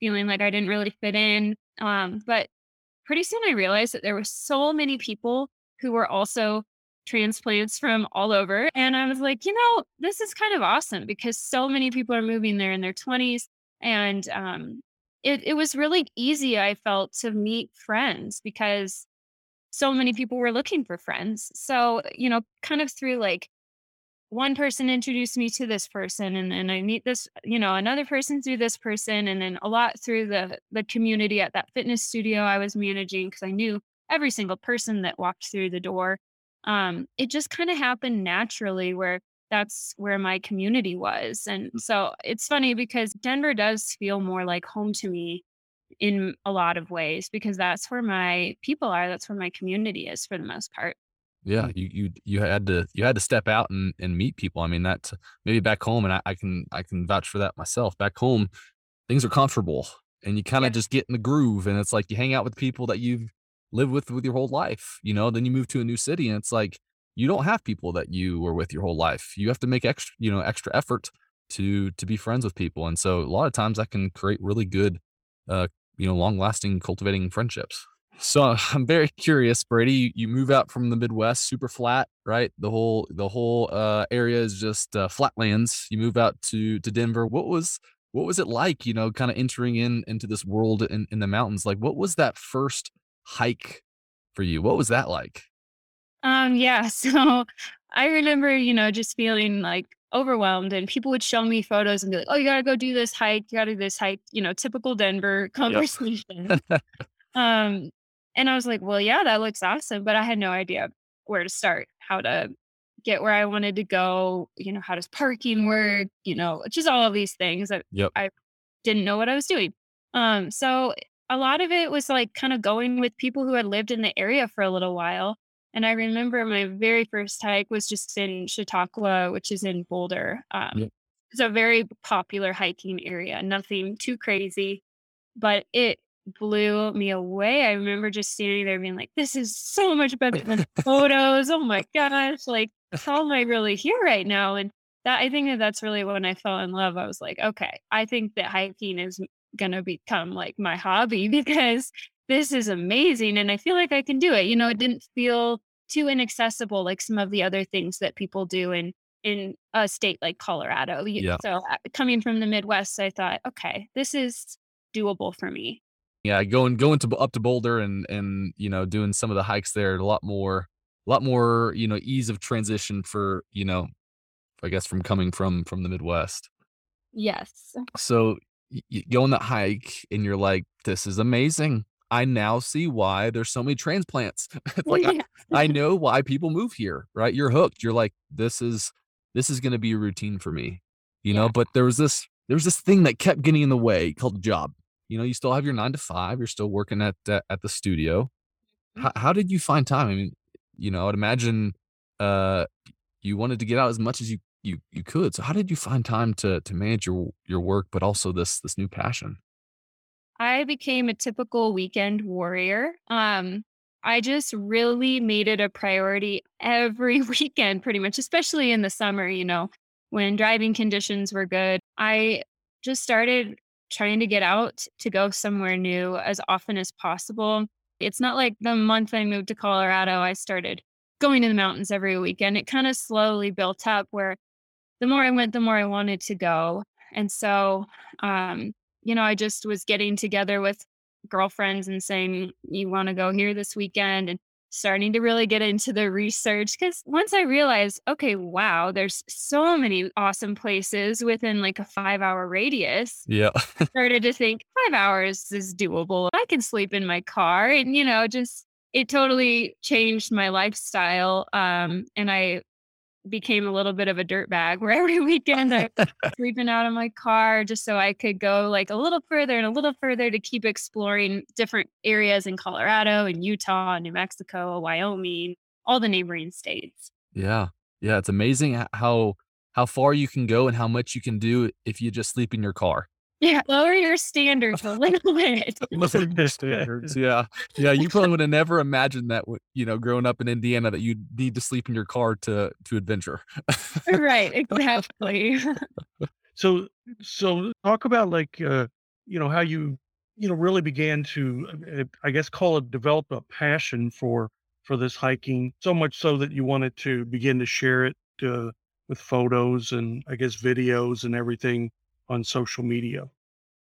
feeling 0.00 0.26
like 0.26 0.40
I 0.40 0.50
didn't 0.50 0.68
really 0.68 0.90
fit 1.00 1.14
in. 1.14 1.56
Um, 1.80 2.20
but 2.26 2.48
pretty 3.04 3.22
soon 3.24 3.42
I 3.46 3.52
realized 3.52 3.94
that 3.94 4.02
there 4.02 4.14
were 4.14 4.24
so 4.24 4.72
many 4.72 4.98
people 4.98 5.48
who 5.80 5.92
were 5.92 6.06
also 6.06 6.62
transplants 7.06 7.78
from 7.78 8.06
all 8.12 8.32
over. 8.32 8.68
And 8.74 8.96
I 8.96 9.06
was 9.08 9.20
like, 9.20 9.44
you 9.44 9.52
know, 9.52 9.84
this 9.98 10.20
is 10.20 10.34
kind 10.34 10.54
of 10.54 10.62
awesome 10.62 11.06
because 11.06 11.38
so 11.38 11.68
many 11.68 11.90
people 11.90 12.14
are 12.14 12.22
moving 12.22 12.58
there 12.58 12.72
in 12.72 12.80
their 12.80 12.92
20s. 12.92 13.48
And 13.80 14.28
um, 14.28 14.80
it, 15.22 15.42
it 15.44 15.54
was 15.54 15.74
really 15.74 16.06
easy, 16.16 16.58
I 16.58 16.74
felt, 16.74 17.12
to 17.20 17.30
meet 17.30 17.70
friends 17.74 18.40
because 18.42 19.06
so 19.70 19.92
many 19.92 20.12
people 20.12 20.38
were 20.38 20.52
looking 20.52 20.84
for 20.84 20.98
friends. 20.98 21.50
So, 21.54 22.02
you 22.14 22.28
know, 22.28 22.42
kind 22.62 22.80
of 22.80 22.90
through 22.90 23.16
like 23.16 23.48
one 24.28 24.54
person 24.54 24.88
introduced 24.88 25.36
me 25.36 25.50
to 25.50 25.66
this 25.66 25.88
person 25.88 26.36
and 26.36 26.50
then 26.50 26.70
I 26.70 26.82
meet 26.82 27.04
this, 27.04 27.28
you 27.44 27.58
know, 27.58 27.74
another 27.74 28.04
person 28.04 28.42
through 28.42 28.56
this 28.58 28.76
person 28.76 29.28
and 29.28 29.42
then 29.42 29.58
a 29.62 29.68
lot 29.68 30.00
through 30.00 30.28
the 30.28 30.58
the 30.70 30.82
community 30.84 31.40
at 31.40 31.52
that 31.52 31.68
fitness 31.74 32.02
studio 32.02 32.40
I 32.40 32.58
was 32.58 32.74
managing 32.74 33.28
because 33.28 33.42
I 33.42 33.50
knew 33.50 33.80
every 34.10 34.30
single 34.30 34.56
person 34.56 35.02
that 35.02 35.18
walked 35.18 35.50
through 35.50 35.70
the 35.70 35.80
door. 35.80 36.18
Um, 36.64 37.08
it 37.18 37.30
just 37.30 37.50
kind 37.50 37.70
of 37.70 37.76
happened 37.76 38.24
naturally 38.24 38.94
where 38.94 39.20
that's 39.52 39.92
where 39.98 40.18
my 40.18 40.38
community 40.40 40.96
was. 40.96 41.46
And 41.46 41.70
mm. 41.72 41.78
so 41.78 42.12
it's 42.24 42.46
funny 42.48 42.74
because 42.74 43.12
Denver 43.12 43.54
does 43.54 43.94
feel 44.00 44.18
more 44.18 44.44
like 44.44 44.64
home 44.64 44.92
to 44.94 45.08
me 45.08 45.44
in 46.00 46.34
a 46.46 46.50
lot 46.50 46.78
of 46.78 46.90
ways 46.90 47.28
because 47.30 47.58
that's 47.58 47.90
where 47.90 48.02
my 48.02 48.56
people 48.62 48.88
are. 48.88 49.08
That's 49.08 49.28
where 49.28 49.38
my 49.38 49.50
community 49.50 50.08
is 50.08 50.24
for 50.26 50.38
the 50.38 50.44
most 50.44 50.72
part. 50.72 50.96
Yeah, 51.44 51.68
you 51.74 51.88
you 51.92 52.10
you 52.24 52.40
had 52.40 52.66
to 52.68 52.86
you 52.94 53.04
had 53.04 53.16
to 53.16 53.20
step 53.20 53.46
out 53.46 53.66
and 53.68 53.92
and 54.00 54.16
meet 54.16 54.36
people. 54.36 54.62
I 54.62 54.68
mean, 54.68 54.84
that 54.84 55.12
maybe 55.44 55.60
back 55.60 55.82
home, 55.82 56.04
and 56.04 56.14
I, 56.14 56.20
I 56.24 56.34
can 56.34 56.64
I 56.72 56.82
can 56.82 57.06
vouch 57.06 57.28
for 57.28 57.38
that 57.38 57.56
myself. 57.56 57.98
Back 57.98 58.16
home, 58.16 58.48
things 59.08 59.24
are 59.24 59.28
comfortable, 59.28 59.86
and 60.24 60.36
you 60.38 60.44
kind 60.44 60.62
Yeah. 60.62 60.68
of 60.68 60.72
just 60.74 60.90
get 60.90 61.04
in 61.08 61.12
the 61.12 61.18
groove, 61.18 61.66
and 61.66 61.78
it's 61.78 61.92
like 61.92 62.10
you 62.10 62.16
hang 62.16 62.32
out 62.32 62.44
with 62.44 62.56
people 62.56 62.86
that 62.86 63.00
you've 63.00 63.28
lived 63.72 63.90
with 63.90 64.10
with 64.10 64.24
your 64.24 64.34
whole 64.34 64.48
life. 64.48 65.00
You 65.02 65.14
know, 65.14 65.30
then 65.30 65.44
you 65.44 65.50
move 65.50 65.66
to 65.68 65.80
a 65.80 65.84
new 65.84 65.96
city, 65.96 66.28
and 66.28 66.38
it's 66.38 66.52
like 66.52 66.78
you 67.14 67.26
don't 67.26 67.44
have 67.44 67.64
people 67.64 67.92
that 67.92 68.12
you 68.12 68.40
were 68.40 68.54
with 68.54 68.72
your 68.72 68.82
whole 68.82 68.96
life. 68.96 69.34
You 69.36 69.48
have 69.48 69.60
to 69.60 69.66
make 69.66 69.84
extra 69.84 70.14
you 70.18 70.30
know 70.30 70.40
extra 70.40 70.74
effort 70.74 71.10
to 71.50 71.90
to 71.92 72.06
be 72.06 72.16
friends 72.16 72.44
with 72.44 72.54
people, 72.54 72.86
and 72.86 72.98
so 72.98 73.20
a 73.20 73.24
lot 73.24 73.46
of 73.46 73.52
times 73.52 73.78
that 73.78 73.90
can 73.90 74.10
create 74.10 74.40
really 74.42 74.64
good, 74.64 74.98
uh, 75.48 75.68
you 75.96 76.06
know, 76.06 76.14
long 76.14 76.38
lasting 76.38 76.80
cultivating 76.80 77.30
friendships. 77.30 77.86
So 78.18 78.56
I'm 78.72 78.86
very 78.86 79.08
curious, 79.08 79.64
Bradee. 79.64 79.98
You, 79.98 80.10
you 80.14 80.28
move 80.28 80.50
out 80.50 80.70
from 80.70 80.90
the 80.90 80.96
Midwest, 80.96 81.46
super 81.46 81.68
flat, 81.68 82.08
right? 82.24 82.52
The 82.58 82.70
whole 82.70 83.06
the 83.10 83.28
whole 83.28 83.68
uh, 83.72 84.06
area 84.10 84.40
is 84.40 84.58
just 84.60 84.96
uh, 84.96 85.08
flatlands. 85.08 85.86
You 85.90 85.98
move 85.98 86.16
out 86.16 86.40
to 86.42 86.78
to 86.80 86.90
Denver. 86.90 87.26
What 87.26 87.46
was 87.46 87.78
what 88.12 88.26
was 88.26 88.38
it 88.38 88.46
like? 88.46 88.86
You 88.86 88.94
know, 88.94 89.10
kind 89.10 89.30
of 89.30 89.36
entering 89.36 89.76
in 89.76 90.04
into 90.06 90.26
this 90.26 90.44
world 90.44 90.82
in 90.82 91.06
in 91.10 91.18
the 91.18 91.26
mountains. 91.26 91.66
Like, 91.66 91.78
what 91.78 91.96
was 91.96 92.14
that 92.16 92.38
first 92.38 92.90
hike 93.24 93.82
for 94.34 94.42
you? 94.42 94.62
What 94.62 94.76
was 94.76 94.88
that 94.88 95.08
like? 95.08 95.42
Um, 96.22 96.54
yeah, 96.56 96.82
so 96.88 97.44
I 97.92 98.06
remember, 98.06 98.54
you 98.56 98.74
know, 98.74 98.90
just 98.90 99.16
feeling 99.16 99.60
like 99.60 99.86
overwhelmed 100.14 100.72
and 100.72 100.86
people 100.86 101.10
would 101.10 101.22
show 101.22 101.42
me 101.42 101.62
photos 101.62 102.02
and 102.02 102.10
be 102.12 102.18
like, 102.18 102.26
"Oh, 102.28 102.36
you 102.36 102.44
gotta 102.44 102.62
go 102.62 102.76
do 102.76 102.92
this 102.94 103.12
hike, 103.14 103.50
you 103.50 103.58
gotta 103.58 103.72
do 103.72 103.78
this 103.78 103.98
hike," 103.98 104.20
you 104.30 104.42
know, 104.42 104.52
typical 104.52 104.94
Denver 104.94 105.48
Yep. 105.66 105.86
conversation. 105.88 106.52
Um, 107.34 107.90
and 108.36 108.50
I 108.50 108.54
was 108.56 108.66
like, 108.66 108.82
"Well, 108.82 109.00
yeah, 109.00 109.24
that 109.24 109.40
looks 109.40 109.62
awesome," 109.62 110.04
but 110.04 110.16
I 110.16 110.24
had 110.24 110.38
no 110.38 110.50
idea 110.52 110.90
where 111.26 111.42
to 111.44 111.50
start, 111.50 111.88
how 112.00 112.20
to 112.22 112.50
get 113.04 113.22
where 113.22 113.32
I 113.34 113.46
wanted 113.46 113.76
to 113.76 113.84
go, 113.84 114.50
you 114.56 114.72
know, 114.72 114.80
how 114.80 114.94
does 114.96 115.08
parking 115.08 115.66
work, 115.66 116.08
you 116.24 116.34
know, 116.36 116.64
just 116.70 116.88
all 116.88 117.04
of 117.06 117.14
these 117.14 117.34
things 117.36 117.68
that 117.70 117.86
Yep. 117.92 118.12
I 118.16 118.30
didn't 118.84 119.04
know 119.04 119.16
what 119.18 119.28
I 119.30 119.34
was 119.36 119.46
doing. 119.46 119.74
Um, 120.14 120.50
so 120.52 120.94
a 121.30 121.36
lot 121.38 121.60
of 121.62 121.70
it 121.72 121.90
was 121.92 122.08
like 122.10 122.34
kind 122.34 122.52
of 122.54 122.62
going 122.62 123.00
with 123.00 123.16
people 123.18 123.46
who 123.46 123.54
had 123.54 123.66
lived 123.66 123.90
in 123.92 124.02
the 124.02 124.18
area 124.18 124.48
for 124.48 124.62
a 124.64 124.70
little 124.70 124.94
while. 124.96 125.36
And 125.74 125.86
I 125.86 125.92
remember 125.92 126.44
my 126.44 126.66
very 126.66 127.04
first 127.04 127.42
hike 127.42 127.68
was 127.70 127.86
just 127.88 128.16
in 128.18 128.46
Chautauqua, 128.46 129.30
which 129.32 129.50
is 129.50 129.64
in 129.64 129.84
Boulder. 129.88 130.44
Um, 130.50 130.72
Yep. 130.76 130.88
it's 131.32 131.40
a 131.40 131.48
very 131.48 131.88
popular 132.04 132.52
hiking 132.52 133.04
area, 133.06 133.42
nothing 133.42 133.96
too 133.96 134.18
crazy, 134.18 134.82
but 135.36 135.64
it 135.72 135.98
blew 136.38 136.92
me 136.92 137.10
away. 137.10 137.64
I 137.66 137.72
remember 137.72 138.10
just 138.10 138.32
standing 138.32 138.66
there 138.66 138.78
being 138.78 138.96
like, 138.96 139.10
this 139.16 139.34
is 139.34 139.56
so 139.56 139.94
much 139.94 140.18
better 140.18 140.38
than 140.40 140.64
photos. 140.84 141.50
Oh 141.50 141.60
my 141.60 141.84
gosh. 141.94 142.46
Like, 142.46 142.70
how 142.92 143.22
am 143.24 143.32
I 143.32 143.40
really 143.42 143.74
here 143.74 143.98
right 144.04 144.26
now? 144.26 144.56
And 144.56 144.70
that 145.04 145.20
I 145.20 145.30
think 145.30 145.48
that 145.48 145.58
that's 145.58 145.82
really 145.82 146.04
when 146.04 146.24
I 146.24 146.34
fell 146.34 146.58
in 146.60 146.70
love. 146.70 146.96
I 146.96 147.06
was 147.06 147.20
like, 147.20 147.38
okay, 147.38 147.80
I 147.90 148.04
think 148.04 148.34
that 148.36 148.44
hiking 148.46 148.98
is 148.98 149.18
gonna 149.56 149.82
become 149.82 150.32
like 150.32 150.54
my 150.58 150.76
hobby 150.76 151.28
because 151.44 151.90
this 152.32 152.52
is 152.52 152.68
amazing 152.68 153.36
and 153.36 153.50
I 153.50 153.56
feel 153.56 153.74
like 153.74 153.92
I 153.92 154.02
can 154.02 154.18
do 154.18 154.32
it. 154.32 154.46
You 154.46 154.56
know, 154.56 154.68
it 154.68 154.78
didn't 154.78 155.04
feel 155.14 155.60
too 155.88 156.08
inaccessible 156.08 156.84
like 156.84 157.00
some 157.00 157.18
of 157.18 157.30
the 157.30 157.42
other 157.42 157.64
things 157.64 157.98
that 157.98 158.16
people 158.16 158.46
do 158.46 158.72
in 158.72 158.92
in 159.22 159.54
a 159.74 159.86
state 159.86 160.18
like 160.22 160.38
Colorado. 160.38 161.04
Yeah. 161.04 161.36
So 161.42 161.60
uh, 161.70 161.76
coming 161.92 162.20
from 162.20 162.40
the 162.40 162.46
Midwest, 162.46 162.98
I 162.98 163.10
thought, 163.10 163.40
okay, 163.46 163.88
this 163.94 164.14
is 164.14 164.58
doable 164.94 165.34
for 165.38 165.50
me. 165.50 165.82
Yeah, 166.24 166.42
going 166.44 166.76
going 166.76 166.98
to 167.00 167.16
up 167.16 167.32
to 167.32 167.40
Boulder 167.40 167.80
and 167.80 168.06
and 168.08 168.54
you 168.56 168.70
know 168.70 168.86
doing 168.86 169.12
some 169.12 169.30
of 169.30 169.36
the 169.36 169.42
hikes 169.42 169.72
there, 169.72 169.96
a 169.96 170.04
lot 170.04 170.22
more, 170.22 170.68
a 171.06 171.10
lot 171.10 171.22
more 171.22 171.72
you 171.76 171.86
know 171.86 171.98
ease 172.00 172.30
of 172.30 172.40
transition 172.40 173.02
for 173.02 173.44
you 173.52 173.64
know 173.64 173.88
I 174.62 174.68
guess 174.68 174.86
from 174.86 175.02
coming 175.02 175.32
from 175.32 175.64
from 175.64 175.82
the 175.82 175.88
Midwest. 175.88 176.48
Yes. 177.12 177.74
So 177.96 178.38
you 178.88 179.02
go 179.10 179.22
on 179.22 179.30
that 179.30 179.42
hike 179.42 180.06
and 180.10 180.24
you're 180.24 180.36
like, 180.36 180.64
this 180.84 181.06
is 181.06 181.18
amazing. 181.18 181.84
I 182.12 182.24
now 182.26 182.58
see 182.60 182.86
why 182.86 183.30
there's 183.30 183.48
so 183.50 183.62
many 183.62 183.74
transplants. 183.74 184.48
Like 184.86 185.04
I, 185.06 185.12
Yeah. 185.12 185.22
I 185.52 185.66
know 185.78 185.94
why 185.96 186.22
people 186.22 186.50
move 186.50 186.74
here, 186.74 187.06
right? 187.14 187.34
You're 187.34 187.50
hooked. 187.50 187.82
You're 187.82 187.92
like, 187.94 188.12
this 188.30 188.62
is 188.62 188.92
this 189.34 189.48
is 189.50 189.60
gonna 189.60 189.78
be 189.78 189.92
a 189.92 189.96
routine 189.98 190.38
for 190.38 190.52
me. 190.52 190.82
You 191.24 191.34
know, 191.34 191.48
but 191.48 191.68
there 191.74 191.84
was 191.84 191.96
this 191.96 192.26
there 192.48 192.56
was 192.56 192.64
this 192.64 192.80
thing 192.80 193.04
that 193.04 193.18
kept 193.18 193.42
getting 193.42 193.62
in 193.62 193.70
the 193.70 193.76
way 193.78 194.12
called 194.12 194.36
a 194.36 194.40
job. 194.40 194.72
You 195.08 195.18
know, 195.18 195.24
you 195.24 195.34
still 195.34 195.52
have 195.54 195.64
your 195.64 195.74
nine 195.74 195.92
to 195.92 195.98
five, 195.98 196.38
you're 196.38 196.46
still 196.46 196.68
working 196.70 197.00
at 197.02 197.16
at, 197.28 197.44
at 197.50 197.62
the 197.62 197.68
studio. 197.68 198.30
Mhm. 198.98 199.02
How, 199.04 199.12
how 199.16 199.32
did 199.32 199.50
you 199.50 199.58
find 199.58 199.86
time? 199.86 200.08
I 200.08 200.14
mean, 200.14 200.32
you 200.76 200.90
know, 200.90 201.08
I'd 201.08 201.14
imagine 201.14 201.74
uh 202.20 202.66
you 203.22 203.36
wanted 203.36 203.58
to 203.60 203.66
get 203.66 203.78
out 203.78 203.88
as 203.90 203.98
much 203.98 204.20
as 204.20 204.30
you 204.30 204.38
you 204.62 204.78
you 204.92 205.02
could. 205.04 205.34
So 205.34 205.42
how 205.42 205.52
did 205.54 205.70
you 205.70 205.76
find 205.76 206.04
time 206.04 206.34
to 206.34 206.60
to 206.62 206.74
manage 206.74 207.06
your 207.06 207.30
your 207.46 207.60
work, 207.60 207.86
but 207.92 208.02
also 208.02 208.32
this 208.32 208.60
this 208.60 208.76
new 208.78 208.88
passion? 208.88 209.38
I 210.42 210.64
became 210.64 211.08
a 211.08 211.14
typical 211.14 211.72
weekend 211.72 212.22
warrior. 212.22 212.94
Um, 213.06 213.62
I 214.02 214.20
just 214.20 214.52
really 214.52 215.20
made 215.20 215.46
it 215.46 215.60
a 215.60 215.68
priority 215.68 216.42
every 216.60 217.22
weekend, 217.40 217.84
pretty 217.84 218.00
much, 218.00 218.18
especially 218.18 218.72
in 218.72 218.82
the 218.82 218.90
summer, 218.90 219.28
you 219.28 219.44
know, 219.44 219.70
when 220.10 220.34
driving 220.34 220.74
conditions 220.74 221.32
were 221.32 221.46
good. 221.46 221.78
I 221.96 222.42
just 222.82 223.04
started 223.04 223.56
trying 223.88 224.18
to 224.18 224.26
get 224.26 224.42
out 224.42 224.84
to 224.98 225.10
go 225.10 225.30
somewhere 225.30 225.76
new 225.76 226.16
as 226.16 226.40
often 226.48 226.76
as 226.76 226.90
possible. 226.90 227.66
It's 228.00 228.20
not 228.20 228.34
like 228.34 228.56
the 228.60 228.74
month 228.74 229.14
I 229.14 229.24
moved 229.24 229.46
to 229.46 229.54
Colorado, 229.54 230.18
I 230.18 230.32
started 230.32 230.82
going 231.20 231.42
to 231.42 231.48
the 231.48 231.54
mountains 231.54 231.92
every 231.92 232.18
weekend. 232.18 232.56
It 232.56 232.66
kind 232.66 232.88
of 232.88 232.96
slowly 232.96 233.52
built 233.52 233.86
up 233.86 234.08
where 234.10 234.34
the 234.98 235.06
more 235.06 235.22
I 235.22 235.30
went, 235.30 235.52
the 235.52 235.60
more 235.60 235.76
I 235.76 235.84
wanted 235.84 236.20
to 236.22 236.34
go. 236.34 236.82
And 237.12 237.30
so, 237.30 237.84
um, 238.24 238.72
you 239.02 239.14
know, 239.14 239.22
I 239.22 239.34
just 239.34 239.66
was 239.66 239.84
getting 239.84 240.16
together 240.16 240.60
with 240.60 240.84
girlfriends 241.28 241.88
and 241.88 242.02
saying, 242.02 242.52
You 242.64 242.88
want 242.88 243.08
to 243.08 243.14
go 243.14 243.32
here 243.32 243.54
this 243.54 243.76
weekend? 243.76 244.28
And 244.30 244.38
starting 244.72 245.12
to 245.12 245.20
really 245.20 245.46
get 245.46 245.60
into 245.62 245.92
the 245.92 246.10
research. 246.10 246.78
Because 246.78 247.02
once 247.04 247.34
I 247.34 247.42
realized, 247.42 248.00
okay, 248.08 248.36
wow, 248.36 248.90
there's 248.90 249.22
so 249.28 249.76
many 249.76 250.10
awesome 250.16 250.54
places 250.54 251.22
within 251.22 251.60
like 251.60 251.78
a 251.78 251.84
five 251.84 252.22
hour 252.22 252.48
radius, 252.48 253.22
Yeah. 253.26 253.50
started 253.84 254.22
to 254.22 254.32
think 254.32 254.64
five 254.86 254.94
hours 254.94 255.52
is 255.52 255.74
doable. 255.74 256.30
I 256.32 256.46
can 256.48 256.62
sleep 256.62 256.94
in 256.94 257.06
my 257.06 257.20
car. 257.20 257.68
And, 257.68 257.94
you 257.94 258.04
know, 258.04 258.26
just 258.26 258.66
it 258.94 259.08
totally 259.08 259.76
changed 259.82 260.32
my 260.32 260.48
lifestyle. 260.48 261.46
Um, 261.52 262.06
and 262.16 262.30
I 262.30 262.62
became 263.28 263.66
a 263.66 263.72
little 263.72 263.92
bit 263.92 264.08
of 264.08 264.18
a 264.18 264.24
dirt 264.24 264.48
bag 264.50 264.80
where 264.80 264.90
every 264.98 265.20
weekend 265.20 265.74
I 265.74 265.90
was 265.96 266.08
sleeping 266.36 266.68
out 266.68 266.86
of 266.86 266.92
my 266.92 267.08
car 267.08 267.64
just 267.64 267.84
so 267.84 267.96
I 267.96 268.12
could 268.12 268.38
go 268.38 268.68
like 268.70 268.90
a 268.90 268.96
little 268.96 269.20
further 269.28 269.56
and 269.56 269.66
a 269.66 269.70
little 269.70 269.94
further 270.00 270.30
to 270.30 270.38
keep 270.38 270.64
exploring 270.64 271.42
different 271.56 271.90
areas 272.04 272.46
in 272.46 272.56
Colorado 272.56 273.26
and 273.26 273.44
Utah, 273.44 273.98
New 273.98 274.12
Mexico, 274.12 274.78
Wyoming, 274.80 275.56
all 275.86 276.00
the 276.00 276.08
neighboring 276.08 276.50
states. 276.50 277.10
Yeah. 277.32 277.68
Yeah, 278.00 278.18
it's 278.18 278.28
amazing 278.28 278.84
how 278.92 279.34
how 279.72 279.86
far 279.86 280.12
you 280.12 280.28
can 280.28 280.46
go 280.46 280.68
and 280.68 280.76
how 280.76 280.88
much 280.88 281.14
you 281.14 281.22
can 281.22 281.38
do 281.38 281.70
if 281.84 282.00
you 282.00 282.10
just 282.10 282.30
sleep 282.30 282.52
in 282.52 282.62
your 282.62 282.72
car. 282.72 283.08
Yeah, 283.42 283.60
lower 283.66 283.92
your 283.92 284.16
standards 284.16 284.84
a 284.84 284.94
little 284.94 285.34
bit. 285.34 285.76
Living 285.90 286.46
standards. 286.46 287.16
Yeah. 287.16 287.46
Yeah, 287.76 287.90
you 287.90 288.08
probably 288.08 288.30
would 288.30 288.38
have 288.38 288.48
never 288.48 288.78
imagined 288.78 289.32
that 289.32 289.44
you 289.74 289.84
know, 289.84 289.98
growing 289.98 290.26
up 290.26 290.40
in 290.40 290.46
Indiana 290.46 290.92
that 290.92 291.00
you'd 291.00 291.26
need 291.36 291.56
to 291.56 291.60
sleep 291.60 291.88
in 291.88 291.94
your 291.96 292.04
car 292.04 292.36
to 292.36 292.70
to 292.84 292.96
adventure. 292.96 293.40
Right, 294.06 294.54
exactly. 294.54 295.58
So 296.54 296.86
so 297.20 297.72
talk 297.84 298.04
about 298.04 298.30
like 298.30 298.60
uh, 298.60 298.86
you 299.26 299.40
know, 299.40 299.48
how 299.48 299.60
you 299.60 299.98
you 300.36 300.48
know 300.48 300.54
really 300.54 300.80
began 300.80 301.24
to 301.24 301.66
uh, 301.98 302.04
I 302.22 302.30
guess 302.30 302.48
call 302.48 302.76
it 302.76 302.92
develop 302.92 303.26
a 303.32 303.40
passion 303.40 304.12
for 304.12 304.50
for 304.84 304.96
this 304.96 305.16
hiking 305.16 305.72
so 305.80 305.92
much 305.92 306.16
so 306.16 306.36
that 306.36 306.52
you 306.52 306.64
wanted 306.64 306.96
to 306.98 307.24
begin 307.24 307.58
to 307.58 307.66
share 307.66 308.04
it 308.06 308.16
uh, 308.46 308.70
with 309.08 309.18
photos 309.18 309.90
and 309.90 310.22
I 310.28 310.36
guess 310.36 310.56
videos 310.56 311.24
and 311.24 311.34
everything 311.34 311.90
on 312.32 312.44
social 312.44 312.82
media. 312.82 313.28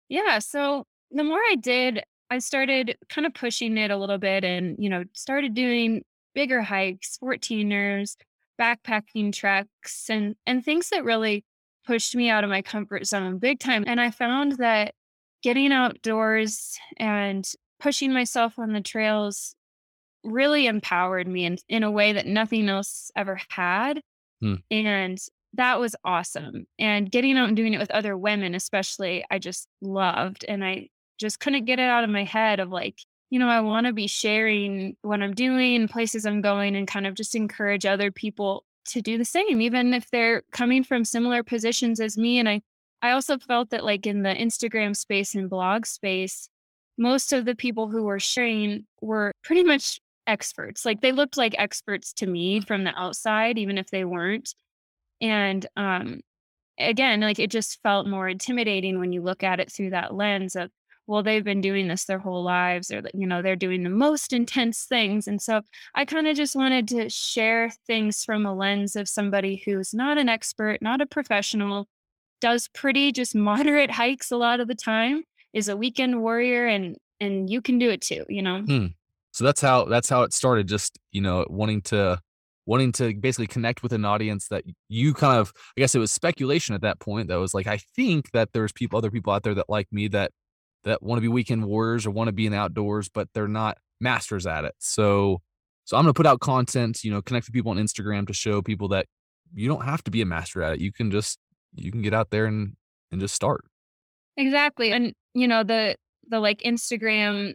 Yeah, 0.09 0.39
so 0.39 0.85
the 1.11 1.23
more 1.23 1.39
I 1.39 1.55
did, 1.55 2.03
I 2.29 2.39
started 2.39 2.97
kind 3.09 3.25
of 3.25 3.33
pushing 3.33 3.77
it 3.77 3.91
a 3.91 3.97
little 3.97 4.17
bit 4.17 4.43
and, 4.43 4.75
you 4.79 4.89
know, 4.89 5.03
started 5.13 5.53
doing 5.53 6.03
bigger 6.33 6.61
hikes, 6.61 7.17
14ers, 7.21 8.15
backpacking 8.59 9.33
treks 9.33 10.09
and 10.09 10.35
and 10.45 10.63
things 10.63 10.89
that 10.89 11.03
really 11.03 11.43
pushed 11.85 12.15
me 12.15 12.29
out 12.29 12.43
of 12.43 12.49
my 12.49 12.61
comfort 12.61 13.07
zone 13.07 13.39
big 13.39 13.59
time. 13.59 13.83
And 13.87 13.99
I 13.99 14.11
found 14.11 14.53
that 14.53 14.93
getting 15.41 15.71
outdoors 15.71 16.77
and 16.97 17.49
pushing 17.79 18.13
myself 18.13 18.59
on 18.59 18.73
the 18.73 18.81
trails 18.81 19.55
really 20.23 20.67
empowered 20.67 21.27
me 21.27 21.45
in, 21.45 21.57
in 21.67 21.83
a 21.83 21.89
way 21.89 22.13
that 22.13 22.27
nothing 22.27 22.69
else 22.69 23.09
ever 23.15 23.39
had. 23.49 24.01
Hmm. 24.39 24.55
And 24.69 25.17
that 25.53 25.79
was 25.79 25.95
awesome. 26.03 26.65
And 26.79 27.11
getting 27.11 27.37
out 27.37 27.47
and 27.47 27.57
doing 27.57 27.73
it 27.73 27.79
with 27.79 27.91
other 27.91 28.17
women, 28.17 28.55
especially, 28.55 29.25
I 29.29 29.39
just 29.39 29.67
loved. 29.81 30.45
And 30.47 30.63
I 30.63 30.89
just 31.19 31.39
couldn't 31.39 31.65
get 31.65 31.79
it 31.79 31.89
out 31.89 32.03
of 32.03 32.09
my 32.09 32.23
head 32.23 32.59
of 32.59 32.69
like, 32.69 32.99
you 33.29 33.39
know, 33.39 33.47
I 33.47 33.61
want 33.61 33.87
to 33.87 33.93
be 33.93 34.07
sharing 34.07 34.95
what 35.01 35.21
I'm 35.21 35.33
doing, 35.33 35.87
places 35.87 36.25
I'm 36.25 36.41
going, 36.41 36.75
and 36.75 36.87
kind 36.87 37.07
of 37.07 37.15
just 37.15 37.35
encourage 37.35 37.85
other 37.85 38.11
people 38.11 38.65
to 38.89 39.01
do 39.01 39.17
the 39.17 39.25
same, 39.25 39.61
even 39.61 39.93
if 39.93 40.09
they're 40.09 40.43
coming 40.51 40.83
from 40.83 41.05
similar 41.05 41.43
positions 41.43 41.99
as 41.99 42.17
me. 42.17 42.39
And 42.39 42.49
I, 42.49 42.61
I 43.01 43.11
also 43.11 43.37
felt 43.37 43.69
that 43.69 43.85
like 43.85 44.07
in 44.07 44.23
the 44.23 44.33
Instagram 44.33 44.95
space 44.95 45.35
and 45.35 45.49
blog 45.49 45.85
space, 45.85 46.49
most 46.97 47.33
of 47.33 47.45
the 47.45 47.55
people 47.55 47.87
who 47.87 48.03
were 48.03 48.19
sharing 48.19 48.85
were 49.01 49.31
pretty 49.43 49.63
much 49.63 49.99
experts. 50.27 50.85
Like 50.85 51.01
they 51.01 51.11
looked 51.11 51.37
like 51.37 51.55
experts 51.57 52.13
to 52.13 52.27
me 52.27 52.61
from 52.61 52.83
the 52.83 52.97
outside, 52.99 53.57
even 53.57 53.77
if 53.77 53.89
they 53.91 54.05
weren't. 54.05 54.53
And 55.21 55.65
um, 55.77 56.21
again, 56.79 57.21
like 57.21 57.39
it 57.39 57.51
just 57.51 57.81
felt 57.81 58.07
more 58.07 58.27
intimidating 58.27 58.99
when 58.99 59.11
you 59.11 59.21
look 59.21 59.43
at 59.43 59.59
it 59.59 59.71
through 59.71 59.91
that 59.91 60.13
lens 60.13 60.55
of, 60.55 60.69
well, 61.07 61.23
they've 61.23 61.43
been 61.43 61.61
doing 61.61 61.87
this 61.87 62.05
their 62.05 62.19
whole 62.19 62.43
lives, 62.43 62.91
or, 62.91 63.01
you 63.13 63.27
know, 63.27 63.41
they're 63.41 63.55
doing 63.55 63.83
the 63.83 63.89
most 63.89 64.33
intense 64.33 64.85
things. 64.85 65.27
And 65.27 65.41
so 65.41 65.61
I 65.93 66.05
kind 66.05 66.27
of 66.27 66.37
just 66.37 66.55
wanted 66.55 66.87
to 66.89 67.09
share 67.09 67.71
things 67.87 68.23
from 68.23 68.45
a 68.45 68.53
lens 68.53 68.95
of 68.95 69.09
somebody 69.09 69.61
who's 69.65 69.93
not 69.93 70.17
an 70.17 70.29
expert, 70.29 70.81
not 70.81 71.01
a 71.01 71.05
professional, 71.05 71.87
does 72.39 72.67
pretty 72.69 73.11
just 73.11 73.35
moderate 73.35 73.91
hikes 73.91 74.31
a 74.31 74.37
lot 74.37 74.59
of 74.59 74.67
the 74.67 74.75
time, 74.75 75.23
is 75.53 75.67
a 75.67 75.77
weekend 75.77 76.21
warrior, 76.21 76.67
and 76.67 76.97
and 77.19 77.49
you 77.49 77.61
can 77.61 77.77
do 77.77 77.89
it 77.89 78.01
too, 78.01 78.25
you 78.29 78.41
know? 78.41 78.61
Hmm. 78.61 78.87
So 79.33 79.43
that's 79.43 79.61
how 79.61 79.85
that's 79.85 80.09
how 80.09 80.23
it 80.23 80.33
started, 80.33 80.67
just, 80.67 80.97
you 81.11 81.21
know, 81.21 81.45
wanting 81.49 81.81
to 81.83 82.19
wanting 82.65 82.91
to 82.93 83.13
basically 83.13 83.47
connect 83.47 83.83
with 83.83 83.93
an 83.93 84.05
audience 84.05 84.47
that 84.49 84.63
you 84.87 85.13
kind 85.13 85.39
of 85.39 85.51
I 85.77 85.81
guess 85.81 85.95
it 85.95 85.99
was 85.99 86.11
speculation 86.11 86.75
at 86.75 86.81
that 86.81 86.99
point 86.99 87.27
that 87.29 87.39
was 87.39 87.53
like, 87.53 87.67
I 87.67 87.79
think 87.95 88.31
that 88.31 88.53
there's 88.53 88.71
people 88.71 88.97
other 88.97 89.11
people 89.11 89.33
out 89.33 89.43
there 89.43 89.55
that 89.55 89.69
like 89.69 89.87
me 89.91 90.07
that 90.09 90.31
that 90.83 91.01
wanna 91.01 91.21
be 91.21 91.27
weekend 91.27 91.65
warriors 91.65 92.05
or 92.05 92.11
wanna 92.11 92.31
be 92.31 92.45
in 92.45 92.51
the 92.51 92.57
outdoors, 92.57 93.09
but 93.09 93.27
they're 93.33 93.47
not 93.47 93.77
masters 93.99 94.45
at 94.45 94.65
it. 94.65 94.75
So 94.79 95.41
so 95.85 95.97
I'm 95.97 96.03
gonna 96.03 96.13
put 96.13 96.27
out 96.27 96.39
content, 96.39 97.03
you 97.03 97.11
know, 97.11 97.21
connect 97.21 97.47
with 97.47 97.53
people 97.53 97.71
on 97.71 97.77
Instagram 97.77 98.27
to 98.27 98.33
show 98.33 98.61
people 98.61 98.89
that 98.89 99.07
you 99.53 99.67
don't 99.67 99.85
have 99.85 100.03
to 100.03 100.11
be 100.11 100.21
a 100.21 100.25
master 100.25 100.63
at 100.63 100.73
it. 100.73 100.81
You 100.81 100.91
can 100.91 101.11
just 101.11 101.39
you 101.73 101.91
can 101.91 102.01
get 102.01 102.13
out 102.13 102.29
there 102.29 102.45
and 102.45 102.75
and 103.11 103.19
just 103.19 103.35
start. 103.35 103.65
Exactly. 104.37 104.91
And 104.91 105.13
you 105.33 105.47
know, 105.47 105.63
the 105.63 105.95
the 106.27 106.39
like 106.39 106.61
Instagram 106.61 107.53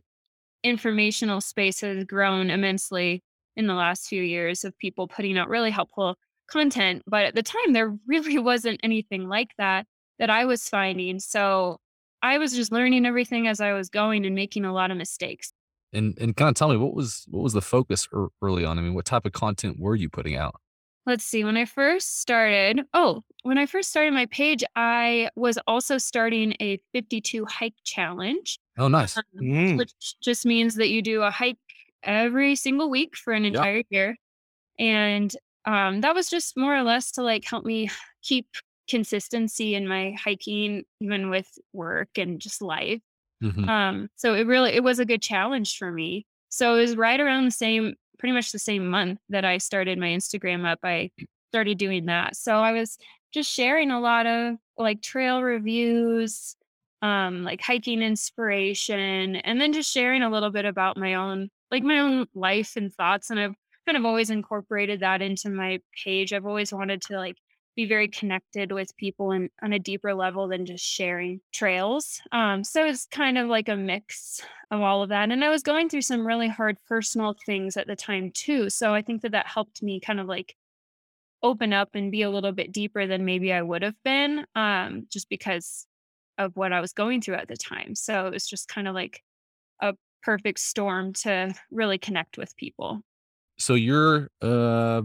informational 0.62 1.40
space 1.40 1.80
has 1.80 2.04
grown 2.04 2.50
immensely 2.50 3.22
in 3.56 3.66
the 3.66 3.74
last 3.74 4.06
few 4.08 4.22
years 4.22 4.64
of 4.64 4.76
people 4.78 5.08
putting 5.08 5.38
out 5.38 5.48
really 5.48 5.70
helpful 5.70 6.16
content. 6.48 7.02
But 7.06 7.24
at 7.24 7.34
the 7.34 7.42
time, 7.42 7.72
there 7.72 7.96
really 8.06 8.38
wasn't 8.38 8.80
anything 8.82 9.28
like 9.28 9.50
that 9.58 9.86
that 10.18 10.30
I 10.30 10.44
was 10.44 10.68
finding. 10.68 11.18
So 11.20 11.78
I 12.22 12.38
was 12.38 12.54
just 12.54 12.72
learning 12.72 13.06
everything 13.06 13.46
as 13.46 13.60
I 13.60 13.72
was 13.72 13.88
going 13.88 14.24
and 14.26 14.34
making 14.34 14.64
a 14.64 14.72
lot 14.72 14.90
of 14.90 14.96
mistakes. 14.96 15.52
And 15.92 16.16
and 16.18 16.36
kinda 16.36 16.52
tell 16.52 16.68
me 16.68 16.76
what 16.76 16.94
was 16.94 17.24
what 17.28 17.42
was 17.42 17.52
the 17.52 17.62
focus 17.62 18.08
early 18.42 18.64
on? 18.64 18.78
I 18.78 18.82
mean, 18.82 18.94
what 18.94 19.04
type 19.04 19.24
of 19.26 19.32
content 19.32 19.78
were 19.78 19.94
you 19.94 20.08
putting 20.08 20.36
out? 20.36 20.60
Let's 21.06 21.24
see, 21.24 21.44
when 21.44 21.56
I 21.56 21.66
first 21.66 22.20
started, 22.20 22.80
oh, 22.92 23.22
when 23.44 23.58
I 23.58 23.66
first 23.66 23.90
started 23.90 24.12
my 24.12 24.26
page, 24.26 24.64
I 24.74 25.30
was 25.36 25.56
also 25.68 25.98
starting 25.98 26.54
a 26.60 26.80
52 26.92 27.44
hike 27.44 27.76
challenge. 27.84 28.58
Oh, 28.76 28.88
nice. 28.88 29.16
Um, 29.16 29.22
Mm. 29.40 29.78
which 29.78 29.92
just 30.20 30.44
means 30.44 30.74
that 30.74 30.88
you 30.88 31.02
do 31.02 31.22
a 31.22 31.30
hike 31.30 31.58
every 32.02 32.54
single 32.56 32.90
week 32.90 33.16
for 33.16 33.32
an 33.32 33.44
Yeah. 33.44 33.48
entire 33.48 33.82
year. 33.90 34.16
And 34.78 35.34
um, 35.64 36.00
that 36.02 36.14
was 36.14 36.28
just 36.28 36.56
more 36.56 36.76
or 36.76 36.82
less 36.82 37.10
to 37.12 37.22
like 37.22 37.44
help 37.44 37.64
me 37.64 37.90
keep 38.22 38.46
consistency 38.88 39.74
in 39.74 39.88
my 39.88 40.12
hiking, 40.12 40.84
even 41.00 41.28
with 41.30 41.48
work 41.72 42.10
and 42.18 42.40
just 42.40 42.62
life. 42.62 43.00
Mhm. 43.42 43.68
Um, 43.68 44.08
so 44.16 44.34
it 44.34 44.46
really 44.46 44.72
it 44.72 44.82
was 44.82 44.98
a 44.98 45.04
good 45.04 45.22
challenge 45.22 45.76
for 45.78 45.90
me. 45.92 46.24
So 46.48 46.74
it 46.76 46.80
was 46.80 46.96
right 46.96 47.20
around 47.20 47.44
the 47.46 47.50
same, 47.50 47.94
pretty 48.18 48.32
much 48.32 48.52
the 48.52 48.58
same 48.58 48.88
month 48.88 49.18
that 49.28 49.44
I 49.44 49.58
started 49.58 49.98
my 49.98 50.08
Instagram 50.08 50.64
up. 50.64 50.78
I 50.82 51.10
started 51.50 51.78
doing 51.78 52.06
that. 52.06 52.36
So 52.36 52.56
I 52.56 52.72
was 52.72 52.96
just 53.32 53.50
sharing 53.52 53.90
a 53.90 54.00
lot 54.00 54.26
of 54.26 54.56
like 54.78 55.02
trail 55.02 55.42
reviews, 55.42 56.56
um, 57.02 57.42
like 57.44 57.60
hiking 57.60 58.02
inspiration, 58.02 59.36
and 59.36 59.60
then 59.60 59.72
just 59.72 59.92
sharing 59.92 60.22
a 60.22 60.30
little 60.30 60.50
bit 60.50 60.64
about 60.64 60.96
my 60.96 61.14
own 61.14 61.50
like 61.70 61.82
my 61.82 61.98
own 61.98 62.26
life 62.34 62.76
and 62.76 62.92
thoughts. 62.92 63.30
And 63.30 63.40
I've 63.40 63.54
kind 63.86 63.96
of 63.96 64.04
always 64.04 64.30
incorporated 64.30 65.00
that 65.00 65.22
into 65.22 65.50
my 65.50 65.80
page. 66.04 66.32
I've 66.32 66.46
always 66.46 66.72
wanted 66.72 67.02
to 67.02 67.16
like 67.16 67.36
be 67.76 67.84
very 67.86 68.08
connected 68.08 68.72
with 68.72 68.96
people 68.96 69.32
and 69.32 69.50
on 69.62 69.72
a 69.74 69.78
deeper 69.78 70.14
level 70.14 70.48
than 70.48 70.64
just 70.64 70.84
sharing 70.84 71.40
trails. 71.52 72.20
Um, 72.32 72.64
so 72.64 72.86
it's 72.86 73.06
kind 73.06 73.36
of 73.36 73.48
like 73.48 73.68
a 73.68 73.76
mix 73.76 74.40
of 74.70 74.80
all 74.80 75.02
of 75.02 75.10
that. 75.10 75.30
And 75.30 75.44
I 75.44 75.50
was 75.50 75.62
going 75.62 75.88
through 75.88 76.02
some 76.02 76.26
really 76.26 76.48
hard 76.48 76.78
personal 76.88 77.36
things 77.44 77.76
at 77.76 77.86
the 77.86 77.94
time 77.94 78.30
too. 78.32 78.70
So 78.70 78.94
I 78.94 79.02
think 79.02 79.22
that 79.22 79.32
that 79.32 79.46
helped 79.46 79.82
me 79.82 80.00
kind 80.00 80.18
of 80.18 80.26
like 80.26 80.56
open 81.42 81.74
up 81.74 81.90
and 81.94 82.10
be 82.10 82.22
a 82.22 82.30
little 82.30 82.52
bit 82.52 82.72
deeper 82.72 83.06
than 83.06 83.26
maybe 83.26 83.52
I 83.52 83.60
would 83.60 83.82
have 83.82 84.02
been, 84.02 84.46
um, 84.54 85.06
just 85.12 85.28
because 85.28 85.86
of 86.38 86.56
what 86.56 86.72
I 86.72 86.80
was 86.80 86.92
going 86.92 87.20
through 87.20 87.36
at 87.36 87.48
the 87.48 87.56
time. 87.56 87.94
So 87.94 88.26
it 88.26 88.32
was 88.32 88.46
just 88.46 88.68
kind 88.68 88.88
of 88.88 88.94
like 88.94 89.22
perfect 90.22 90.58
storm 90.60 91.12
to 91.12 91.54
really 91.70 91.98
connect 91.98 92.38
with 92.38 92.56
people. 92.56 93.02
So 93.58 93.74
you're, 93.74 94.28
uh, 94.42 95.02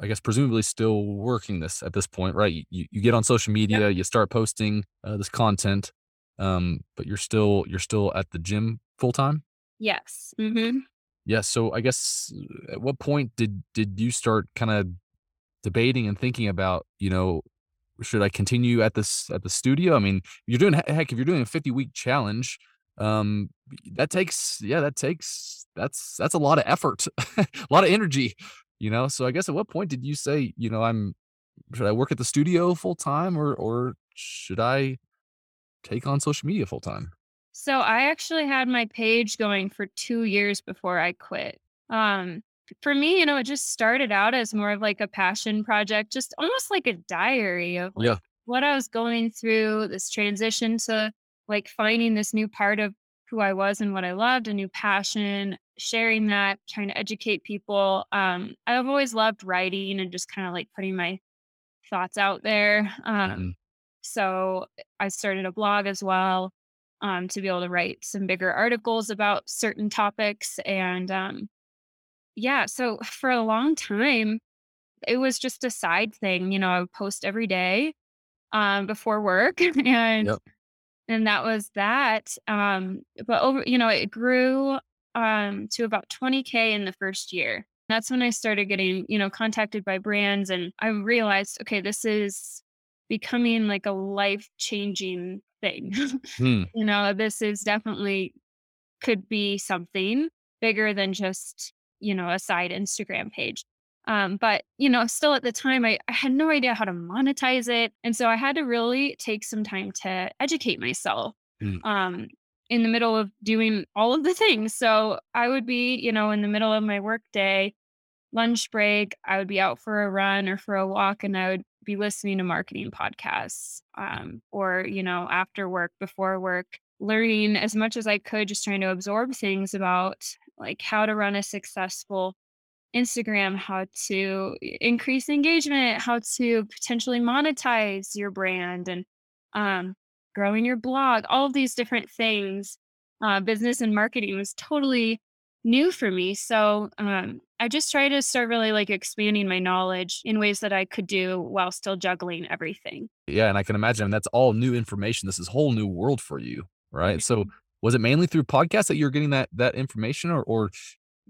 I 0.00 0.06
guess, 0.06 0.20
presumably 0.20 0.62
still 0.62 1.04
working 1.04 1.60
this 1.60 1.82
at 1.82 1.92
this 1.92 2.06
point, 2.06 2.34
right? 2.34 2.66
You, 2.70 2.86
you, 2.90 3.00
get 3.02 3.14
on 3.14 3.22
social 3.22 3.50
Yep. 3.52 3.54
media, 3.54 3.90
you 3.90 4.04
start 4.04 4.30
posting 4.30 4.84
uh, 5.04 5.16
this 5.16 5.28
content, 5.28 5.92
um, 6.38 6.80
but 6.96 7.06
you're 7.06 7.16
still 7.18 7.64
you're 7.68 7.78
still 7.78 8.12
at 8.14 8.30
the 8.30 8.38
gym 8.38 8.80
full 8.98 9.12
time. 9.12 9.42
Yes. 9.78 10.32
Mm-hmm. 10.40 10.78
Yeah. 11.26 11.42
So 11.42 11.72
I 11.72 11.80
guess 11.80 12.32
at 12.72 12.80
what 12.80 12.98
point 12.98 13.32
did 13.36 13.62
did 13.74 14.00
you 14.00 14.10
start 14.10 14.48
kind 14.56 14.70
of 14.70 14.88
debating 15.62 16.08
and 16.08 16.18
thinking 16.18 16.48
about, 16.48 16.86
you 16.98 17.10
know, 17.10 17.42
should 18.00 18.22
I 18.22 18.28
continue 18.28 18.82
at 18.82 18.94
this 18.94 19.30
at 19.30 19.42
the 19.42 19.50
studio? 19.50 19.94
I 19.94 19.98
mean, 19.98 20.22
you're 20.46 20.58
doing 20.58 20.72
heck 20.72 21.12
if 21.12 21.18
you're 21.18 21.24
doing 21.24 21.42
a 21.42 21.46
50 21.46 21.70
week 21.70 21.90
challenge, 21.92 22.58
um, 22.98 23.50
that 23.94 24.10
takes 24.10 24.60
yeah, 24.62 24.80
that 24.80 24.96
takes 24.96 25.66
that's 25.76 26.16
that's 26.18 26.34
a 26.34 26.38
lot 26.38 26.58
of 26.58 26.64
effort, 26.66 27.06
a 27.38 27.46
lot 27.70 27.84
of 27.84 27.90
energy, 27.90 28.34
you 28.78 28.90
know. 28.90 29.08
So 29.08 29.26
I 29.26 29.30
guess 29.30 29.48
at 29.48 29.54
what 29.54 29.68
point 29.68 29.90
did 29.90 30.04
you 30.04 30.14
say, 30.14 30.52
you 30.56 30.70
know, 30.70 30.82
I'm 30.82 31.14
should 31.74 31.86
I 31.86 31.92
work 31.92 32.12
at 32.12 32.18
the 32.18 32.24
studio 32.24 32.74
full 32.74 32.94
time 32.94 33.36
or 33.38 33.54
or 33.54 33.94
should 34.14 34.60
I 34.60 34.98
take 35.84 36.06
on 36.06 36.20
social 36.20 36.46
media 36.46 36.66
full 36.66 36.80
time? 36.80 37.12
So 37.52 37.80
I 37.80 38.04
actually 38.10 38.46
had 38.46 38.68
my 38.68 38.86
page 38.86 39.36
going 39.36 39.68
for 39.70 39.86
two 39.86 40.22
years 40.24 40.60
before 40.60 40.98
I 40.98 41.12
quit. 41.12 41.60
Um, 41.90 42.42
for 42.80 42.94
me, 42.94 43.18
you 43.20 43.26
know, 43.26 43.36
it 43.36 43.42
just 43.44 43.70
started 43.70 44.10
out 44.10 44.34
as 44.34 44.54
more 44.54 44.70
of 44.70 44.80
like 44.80 45.00
a 45.00 45.08
passion 45.08 45.62
project, 45.62 46.10
just 46.12 46.32
almost 46.38 46.70
like 46.70 46.86
a 46.86 46.94
diary 46.94 47.76
of 47.76 47.92
like 47.94 48.06
Yeah. 48.06 48.16
what 48.46 48.64
I 48.64 48.74
was 48.74 48.88
going 48.88 49.30
through, 49.30 49.88
this 49.88 50.08
transition 50.08 50.78
to 50.86 51.12
like 51.48 51.68
finding 51.68 52.14
this 52.14 52.34
new 52.34 52.48
part 52.48 52.80
of 52.80 52.94
who 53.30 53.40
I 53.40 53.52
was 53.52 53.80
and 53.80 53.92
what 53.94 54.04
I 54.04 54.12
loved, 54.12 54.48
a 54.48 54.54
new 54.54 54.68
passion, 54.68 55.58
sharing 55.78 56.26
that, 56.28 56.60
trying 56.68 56.88
to 56.88 56.98
educate 56.98 57.44
people. 57.44 58.06
Um, 58.12 58.54
I've 58.66 58.86
always 58.86 59.14
loved 59.14 59.42
writing 59.44 60.00
and 60.00 60.12
just 60.12 60.28
kind 60.30 60.46
of 60.46 60.52
like 60.54 60.68
putting 60.76 60.96
my 60.96 61.18
thoughts 61.90 62.18
out 62.18 62.42
there. 62.42 62.92
Um, 63.04 63.38
Mhm. 63.38 63.52
so 64.02 64.66
I 65.00 65.08
started 65.08 65.46
a 65.46 65.52
blog 65.52 65.86
as 65.86 66.02
well 66.02 66.52
um, 67.02 67.28
to 67.28 67.40
be 67.42 67.48
able 67.48 67.62
to 67.62 67.68
write 67.70 68.04
some 68.04 68.26
bigger 68.26 68.52
articles 68.52 69.10
about 69.10 69.48
certain 69.48 69.90
topics. 69.90 70.58
And 70.60 71.10
um, 71.10 71.48
yeah, 72.36 72.66
so 72.66 72.98
for 73.04 73.30
a 73.30 73.42
long 73.42 73.74
time, 73.74 74.40
it 75.08 75.18
was 75.18 75.38
just 75.38 75.64
a 75.64 75.70
side 75.70 76.14
thing. 76.14 76.52
You 76.52 76.58
know, 76.60 76.70
I 76.70 76.80
would 76.80 76.92
post 76.92 77.24
every 77.24 77.46
day 77.48 77.94
um, 78.52 78.86
before 78.86 79.22
work, 79.22 79.60
and 79.86 80.28
Yep. 80.28 80.42
And 81.08 81.26
that 81.26 81.44
was 81.44 81.70
that. 81.74 82.34
Um, 82.48 83.02
but 83.26 83.42
over, 83.42 83.62
you 83.66 83.78
know, 83.78 83.88
it 83.88 84.10
grew 84.10 84.78
um, 85.14 85.68
to 85.72 85.84
about 85.84 86.08
20k 86.08 86.72
in 86.72 86.84
the 86.84 86.92
first 86.94 87.32
year. 87.32 87.66
That's 87.88 88.10
when 88.10 88.22
I 88.22 88.30
started 88.30 88.66
getting, 88.66 89.04
you 89.08 89.18
know, 89.18 89.28
contacted 89.28 89.84
by 89.84 89.98
brands, 89.98 90.50
and 90.50 90.72
I 90.80 90.88
realized, 90.88 91.58
okay, 91.62 91.80
this 91.80 92.04
is 92.04 92.62
becoming 93.08 93.68
like 93.68 93.86
a 93.86 93.92
life 93.92 94.48
changing 94.56 95.42
thing. 95.60 95.92
Hmm. 96.36 96.62
you 96.74 96.84
know, 96.84 97.12
this 97.12 97.42
is 97.42 97.60
definitely 97.60 98.34
could 99.02 99.28
be 99.28 99.58
something 99.58 100.28
bigger 100.60 100.94
than 100.94 101.12
just, 101.12 101.74
you 102.00 102.14
know, 102.14 102.30
a 102.30 102.38
side 102.38 102.70
Instagram 102.70 103.30
page. 103.30 103.64
Um, 104.06 104.36
but 104.36 104.64
you 104.78 104.88
know, 104.90 105.06
still 105.06 105.34
at 105.34 105.42
the 105.42 105.52
time 105.52 105.84
I, 105.84 105.98
I 106.08 106.12
had 106.12 106.32
no 106.32 106.50
idea 106.50 106.74
how 106.74 106.84
to 106.84 106.92
monetize 106.92 107.68
it. 107.68 107.92
And 108.02 108.16
so 108.16 108.28
I 108.28 108.36
had 108.36 108.56
to 108.56 108.62
really 108.62 109.16
take 109.16 109.44
some 109.44 109.64
time 109.64 109.92
to 110.02 110.30
educate 110.40 110.80
myself 110.80 111.34
Mm. 111.60 111.82
um 111.84 112.28
in 112.70 112.82
the 112.82 112.88
middle 112.88 113.16
of 113.16 113.30
doing 113.42 113.84
all 113.94 114.14
of 114.14 114.24
the 114.24 114.32
things. 114.34 114.74
So 114.74 115.20
I 115.34 115.48
would 115.48 115.66
be, 115.66 115.96
you 115.96 116.10
know, 116.10 116.30
in 116.30 116.40
the 116.42 116.48
middle 116.48 116.72
of 116.72 116.82
my 116.82 117.00
work 117.00 117.22
day, 117.32 117.74
lunch 118.32 118.70
break, 118.70 119.14
I 119.24 119.38
would 119.38 119.48
be 119.48 119.60
out 119.60 119.78
for 119.78 120.02
a 120.02 120.10
run 120.10 120.48
or 120.48 120.56
for 120.56 120.76
a 120.76 120.86
walk 120.88 121.24
and 121.24 121.36
I 121.36 121.50
would 121.50 121.64
be 121.84 121.96
listening 121.96 122.38
to 122.38 122.44
marketing 122.44 122.90
podcasts. 122.90 123.82
Um, 123.96 124.42
or, 124.52 124.86
you 124.88 125.02
know, 125.02 125.28
after 125.30 125.68
work, 125.68 125.92
before 126.00 126.40
work, 126.40 126.78
learning 127.00 127.56
as 127.56 127.74
much 127.76 127.96
as 127.96 128.06
I 128.06 128.18
could, 128.18 128.48
just 128.48 128.64
trying 128.64 128.80
to 128.82 128.90
absorb 128.90 129.34
things 129.34 129.74
about 129.74 130.24
like 130.56 130.80
how 130.80 131.06
to 131.06 131.14
run 131.14 131.34
a 131.36 131.42
successful 131.42 132.36
Instagram, 132.94 133.56
how 133.56 133.86
to 134.06 134.56
increase 134.60 135.28
engagement, 135.28 136.00
how 136.00 136.20
to 136.36 136.64
potentially 136.66 137.20
monetize 137.20 138.14
your 138.14 138.30
brand 138.30 138.88
and 138.88 139.04
um, 139.54 139.94
growing 140.34 140.64
your 140.64 140.76
blog, 140.76 141.24
all 141.28 141.46
of 141.46 141.52
these 141.52 141.74
different 141.74 142.10
things. 142.10 142.78
Uh, 143.24 143.38
business 143.40 143.80
and 143.80 143.94
marketing 143.94 144.36
was 144.36 144.52
totally 144.54 145.20
new 145.64 145.92
for 145.92 146.10
me. 146.10 146.34
So 146.34 146.90
um, 146.98 147.40
I 147.60 147.68
just 147.68 147.92
try 147.92 148.08
to 148.08 148.20
start 148.20 148.48
really 148.48 148.72
like 148.72 148.90
expanding 148.90 149.48
my 149.48 149.60
knowledge 149.60 150.20
in 150.24 150.40
ways 150.40 150.60
that 150.60 150.72
I 150.72 150.84
could 150.84 151.06
do 151.06 151.40
while 151.40 151.70
still 151.70 151.96
juggling 151.96 152.48
everything. 152.50 153.08
Yeah, 153.28 153.48
and 153.48 153.56
I 153.56 153.62
can 153.62 153.76
imagine 153.76 154.10
that's 154.10 154.26
all 154.28 154.52
new 154.52 154.74
information. 154.74 155.26
This 155.26 155.38
is 155.38 155.48
whole 155.48 155.72
new 155.72 155.86
world 155.86 156.20
for 156.20 156.38
you, 156.38 156.64
right? 156.90 157.22
So 157.22 157.44
was 157.80 157.94
it 157.94 158.00
mainly 158.00 158.26
through 158.26 158.44
podcasts 158.44 158.88
that 158.88 158.96
you're 158.96 159.10
getting 159.10 159.30
that 159.30 159.48
that 159.52 159.74
information 159.74 160.30
or 160.30 160.42
or 160.42 160.70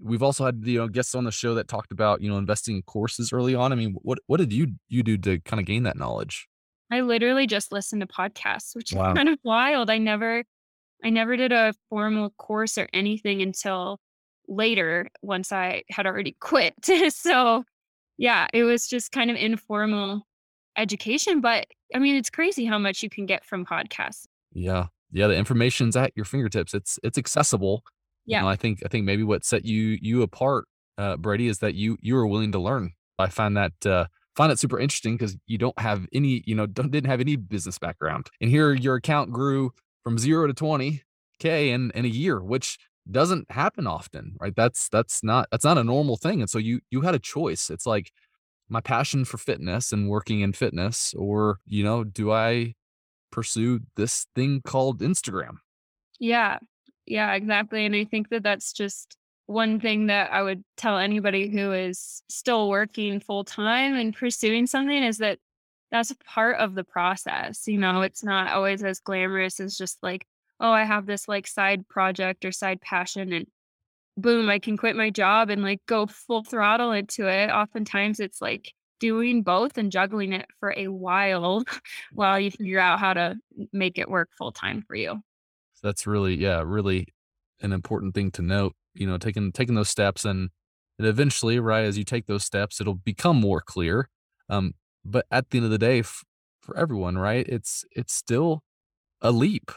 we've 0.01 0.23
also 0.23 0.45
had 0.45 0.61
you 0.63 0.79
know 0.79 0.87
guests 0.87 1.15
on 1.15 1.23
the 1.23 1.31
show 1.31 1.55
that 1.55 1.67
talked 1.67 1.91
about, 1.91 2.21
you 2.21 2.29
know, 2.29 2.37
investing 2.37 2.77
in 2.77 2.81
courses 2.83 3.33
early 3.33 3.55
on. 3.55 3.71
I 3.71 3.75
mean, 3.75 3.95
what 4.01 4.19
what 4.27 4.37
did 4.37 4.53
you 4.53 4.73
you 4.87 5.03
do 5.03 5.17
to 5.17 5.39
kind 5.39 5.59
of 5.59 5.65
gain 5.65 5.83
that 5.83 5.97
knowledge? 5.97 6.47
I 6.91 7.01
literally 7.01 7.47
just 7.47 7.71
listened 7.71 8.01
to 8.01 8.07
podcasts, 8.07 8.75
which 8.75 8.91
is 8.93 8.97
kind 8.97 9.29
of 9.29 9.39
wild. 9.43 9.89
I 9.89 9.97
never 9.97 10.43
I 11.03 11.09
never 11.09 11.35
did 11.35 11.51
a 11.51 11.73
formal 11.89 12.31
course 12.37 12.77
or 12.77 12.87
anything 12.93 13.41
until 13.41 13.99
later 14.47 15.09
once 15.21 15.51
I 15.51 15.83
had 15.89 16.05
already 16.05 16.35
quit. 16.39 16.73
so, 17.09 17.63
yeah, 18.17 18.47
it 18.53 18.63
was 18.63 18.87
just 18.87 19.11
kind 19.11 19.29
of 19.29 19.37
informal 19.37 20.23
education, 20.77 21.41
but 21.41 21.67
I 21.93 21.99
mean, 21.99 22.15
it's 22.15 22.29
crazy 22.29 22.65
how 22.65 22.79
much 22.79 23.03
you 23.03 23.09
can 23.09 23.25
get 23.25 23.45
from 23.45 23.65
podcasts. 23.65 24.25
Yeah. 24.53 24.87
Yeah, 25.11 25.27
the 25.27 25.35
information's 25.35 25.95
at 25.95 26.11
your 26.15 26.25
fingertips. 26.25 26.73
It's 26.73 26.97
it's 27.03 27.19
accessible. 27.19 27.83
You 28.27 28.33
Yeah. 28.33 28.41
know, 28.41 28.47
I 28.47 28.55
think 28.55 28.79
I 28.85 28.87
think 28.89 29.05
maybe 29.05 29.23
what 29.23 29.45
set 29.45 29.65
you 29.65 29.97
you 30.01 30.21
apart, 30.21 30.65
uh, 30.97 31.17
Bradee, 31.17 31.49
is 31.49 31.59
that 31.59 31.75
you 31.75 31.97
you 32.01 32.15
were 32.15 32.27
willing 32.27 32.51
to 32.53 32.59
learn. 32.59 32.93
I 33.19 33.27
find 33.29 33.55
that 33.57 33.73
uh 33.85 34.05
find 34.35 34.51
it 34.51 34.59
super 34.59 34.79
interesting 34.79 35.15
because 35.15 35.37
you 35.47 35.57
don't 35.57 35.77
have 35.79 36.07
any, 36.13 36.43
you 36.45 36.55
know, 36.55 36.65
don't 36.65 36.91
didn't 36.91 37.09
have 37.09 37.21
any 37.21 37.35
business 37.35 37.77
background. 37.79 38.29
And 38.41 38.49
here 38.49 38.73
your 38.73 38.95
account 38.95 39.31
grew 39.31 39.71
from 40.03 40.17
zero 40.17 40.47
to 40.47 40.53
20k 40.53 41.69
in 41.69 41.91
in 41.91 42.05
a 42.05 42.07
year, 42.09 42.41
which 42.43 42.77
doesn't 43.11 43.51
happen 43.51 43.85
often, 43.87 44.35
right? 44.39 44.55
That's 44.55 44.89
that's 44.89 45.23
not 45.23 45.47
that's 45.51 45.65
not 45.65 45.77
a 45.77 45.83
normal 45.83 46.17
thing. 46.17 46.41
And 46.41 46.49
so 46.49 46.57
you 46.57 46.79
you 46.91 47.01
had 47.01 47.15
a 47.15 47.19
choice. 47.19 47.69
It's 47.69 47.85
like 47.85 48.11
my 48.69 48.81
passion 48.81 49.25
for 49.25 49.37
fitness 49.37 49.91
and 49.93 50.09
working 50.09 50.41
in 50.41 50.53
fitness, 50.53 51.13
or 51.17 51.59
you 51.67 51.83
know, 51.83 52.03
do 52.03 52.31
I 52.31 52.73
pursue 53.31 53.81
this 53.97 54.27
thing 54.35 54.61
called 54.63 55.01
Instagram? 55.01 55.57
Yeah. 56.19 56.59
Yeah, 57.05 57.33
exactly. 57.33 57.85
And 57.85 57.95
I 57.95 58.05
think 58.05 58.29
that 58.29 58.43
that's 58.43 58.73
just 58.73 59.17
one 59.45 59.79
thing 59.79 60.07
that 60.07 60.31
I 60.31 60.41
would 60.41 60.63
tell 60.77 60.97
anybody 60.97 61.49
who 61.49 61.73
is 61.73 62.23
still 62.29 62.69
working 62.69 63.19
full 63.19 63.43
time 63.43 63.95
and 63.95 64.15
pursuing 64.15 64.67
something 64.67 65.03
is 65.03 65.17
that 65.17 65.39
that's 65.91 66.11
a 66.11 66.15
part 66.17 66.57
of 66.57 66.75
the 66.75 66.83
process. 66.83 67.67
You 67.67 67.77
know, 67.77 68.01
it's 68.01 68.23
not 68.23 68.51
always 68.53 68.83
as 68.83 68.99
glamorous 68.99 69.59
as 69.59 69.77
just 69.77 69.97
like, 70.01 70.25
oh, 70.59 70.71
I 70.71 70.85
have 70.85 71.05
this 71.05 71.27
like 71.27 71.45
side 71.47 71.87
project 71.89 72.45
or 72.45 72.51
side 72.51 72.81
passion 72.81 73.33
and 73.33 73.47
boom, 74.17 74.49
I 74.49 74.59
can 74.59 74.77
quit 74.77 74.95
my 74.95 75.09
job 75.09 75.49
and 75.49 75.61
like 75.63 75.81
go 75.87 76.05
full 76.07 76.43
throttle 76.43 76.91
into 76.91 77.27
it. 77.27 77.49
Oftentimes 77.49 78.19
it's 78.19 78.41
like 78.41 78.73
doing 78.99 79.43
both 79.43 79.77
and 79.77 79.91
juggling 79.91 80.33
it 80.33 80.47
for 80.59 80.73
a 80.77 80.87
while 80.87 81.63
while 82.13 82.39
you 82.39 82.51
figure 82.51 82.79
out 82.79 82.99
how 82.99 83.13
to 83.13 83.35
make 83.73 83.97
it 83.97 84.09
work 84.09 84.29
full 84.37 84.51
time 84.51 84.83
for 84.87 84.95
you. 84.95 85.21
That's 85.83 86.07
really, 86.07 86.35
yeah, 86.35 86.63
really 86.65 87.07
an 87.61 87.73
important 87.73 88.15
thing 88.15 88.31
to 88.31 88.41
note. 88.41 88.75
You 88.95 89.07
know, 89.07 89.17
taking 89.17 89.51
taking 89.51 89.75
those 89.75 89.89
steps 89.89 90.25
and 90.25 90.49
and 90.99 91.07
eventually, 91.07 91.59
right, 91.59 91.85
as 91.85 91.97
you 91.97 92.03
take 92.03 92.27
those 92.27 92.45
steps, 92.45 92.79
it'll 92.79 92.93
become 92.95 93.37
more 93.39 93.61
clear. 93.61 94.09
Um, 94.49 94.73
but 95.03 95.25
at 95.31 95.49
the 95.49 95.57
end 95.57 95.65
of 95.65 95.71
the 95.71 95.77
day, 95.79 95.99
f- 95.99 96.23
for 96.61 96.77
everyone, 96.77 97.17
right, 97.17 97.45
it's 97.47 97.83
it's 97.95 98.13
still 98.13 98.63
a 99.21 99.31
leap, 99.31 99.71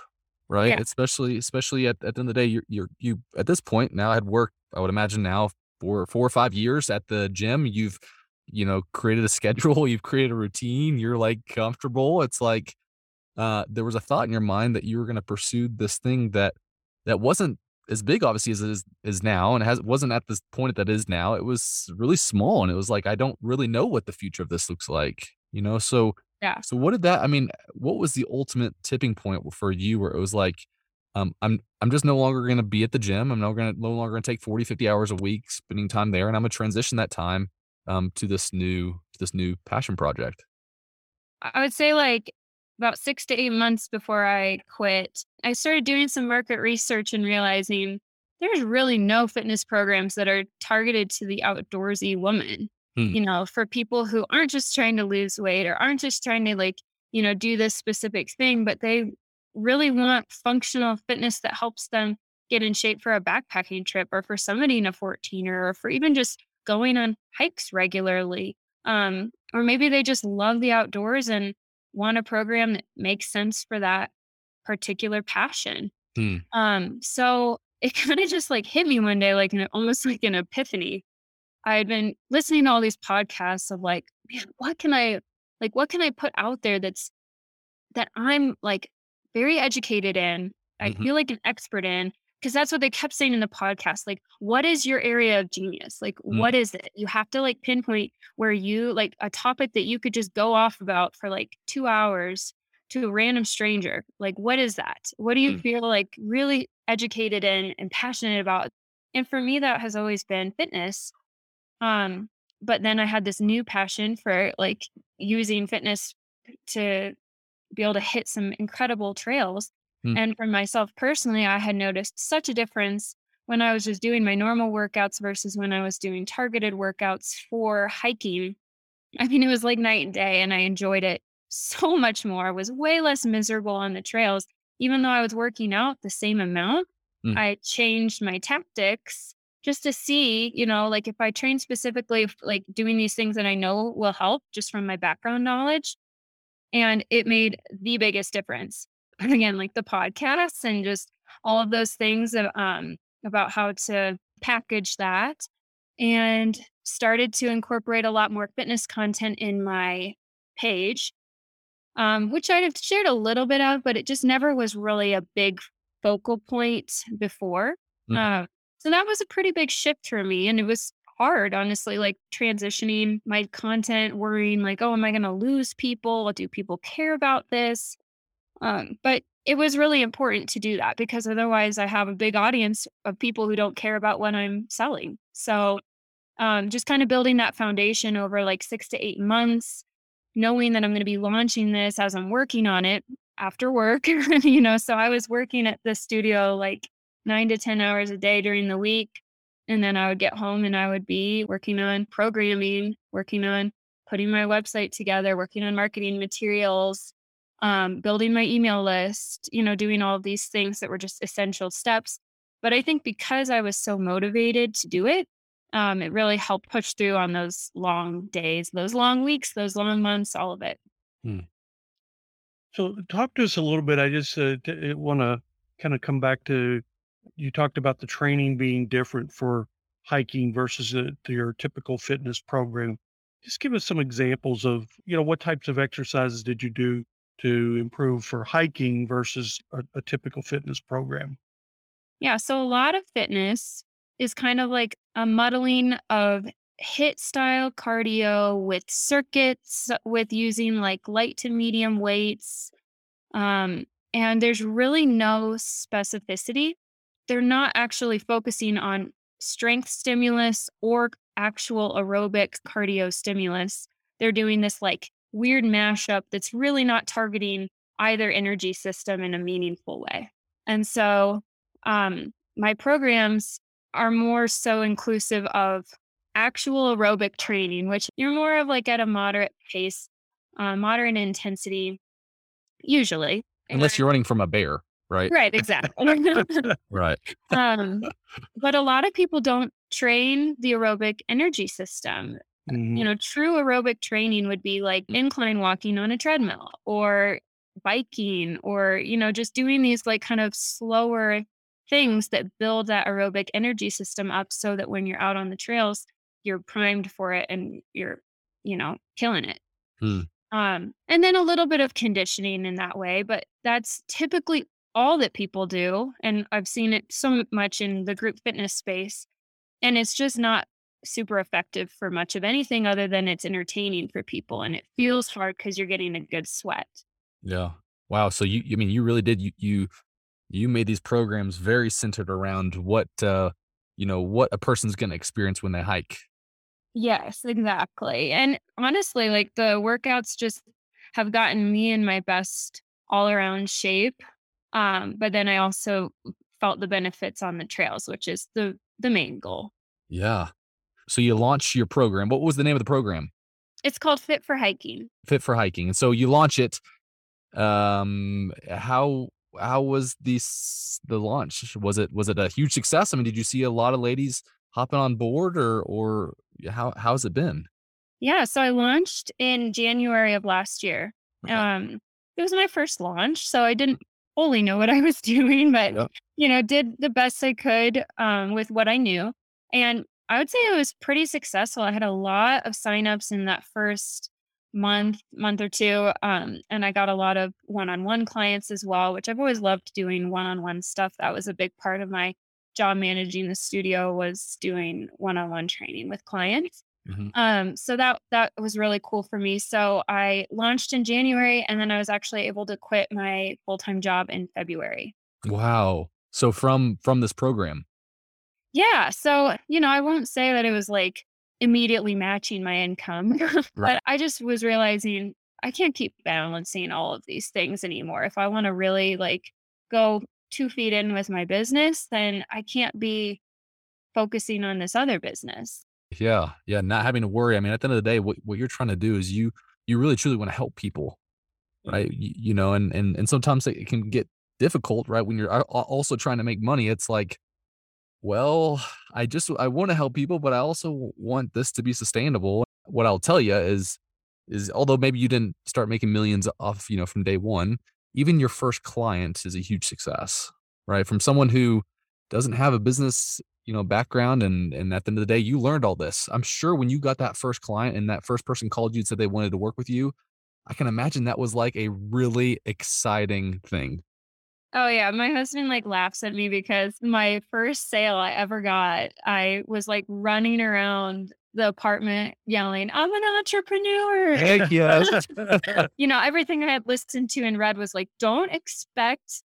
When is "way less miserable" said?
132.73-133.75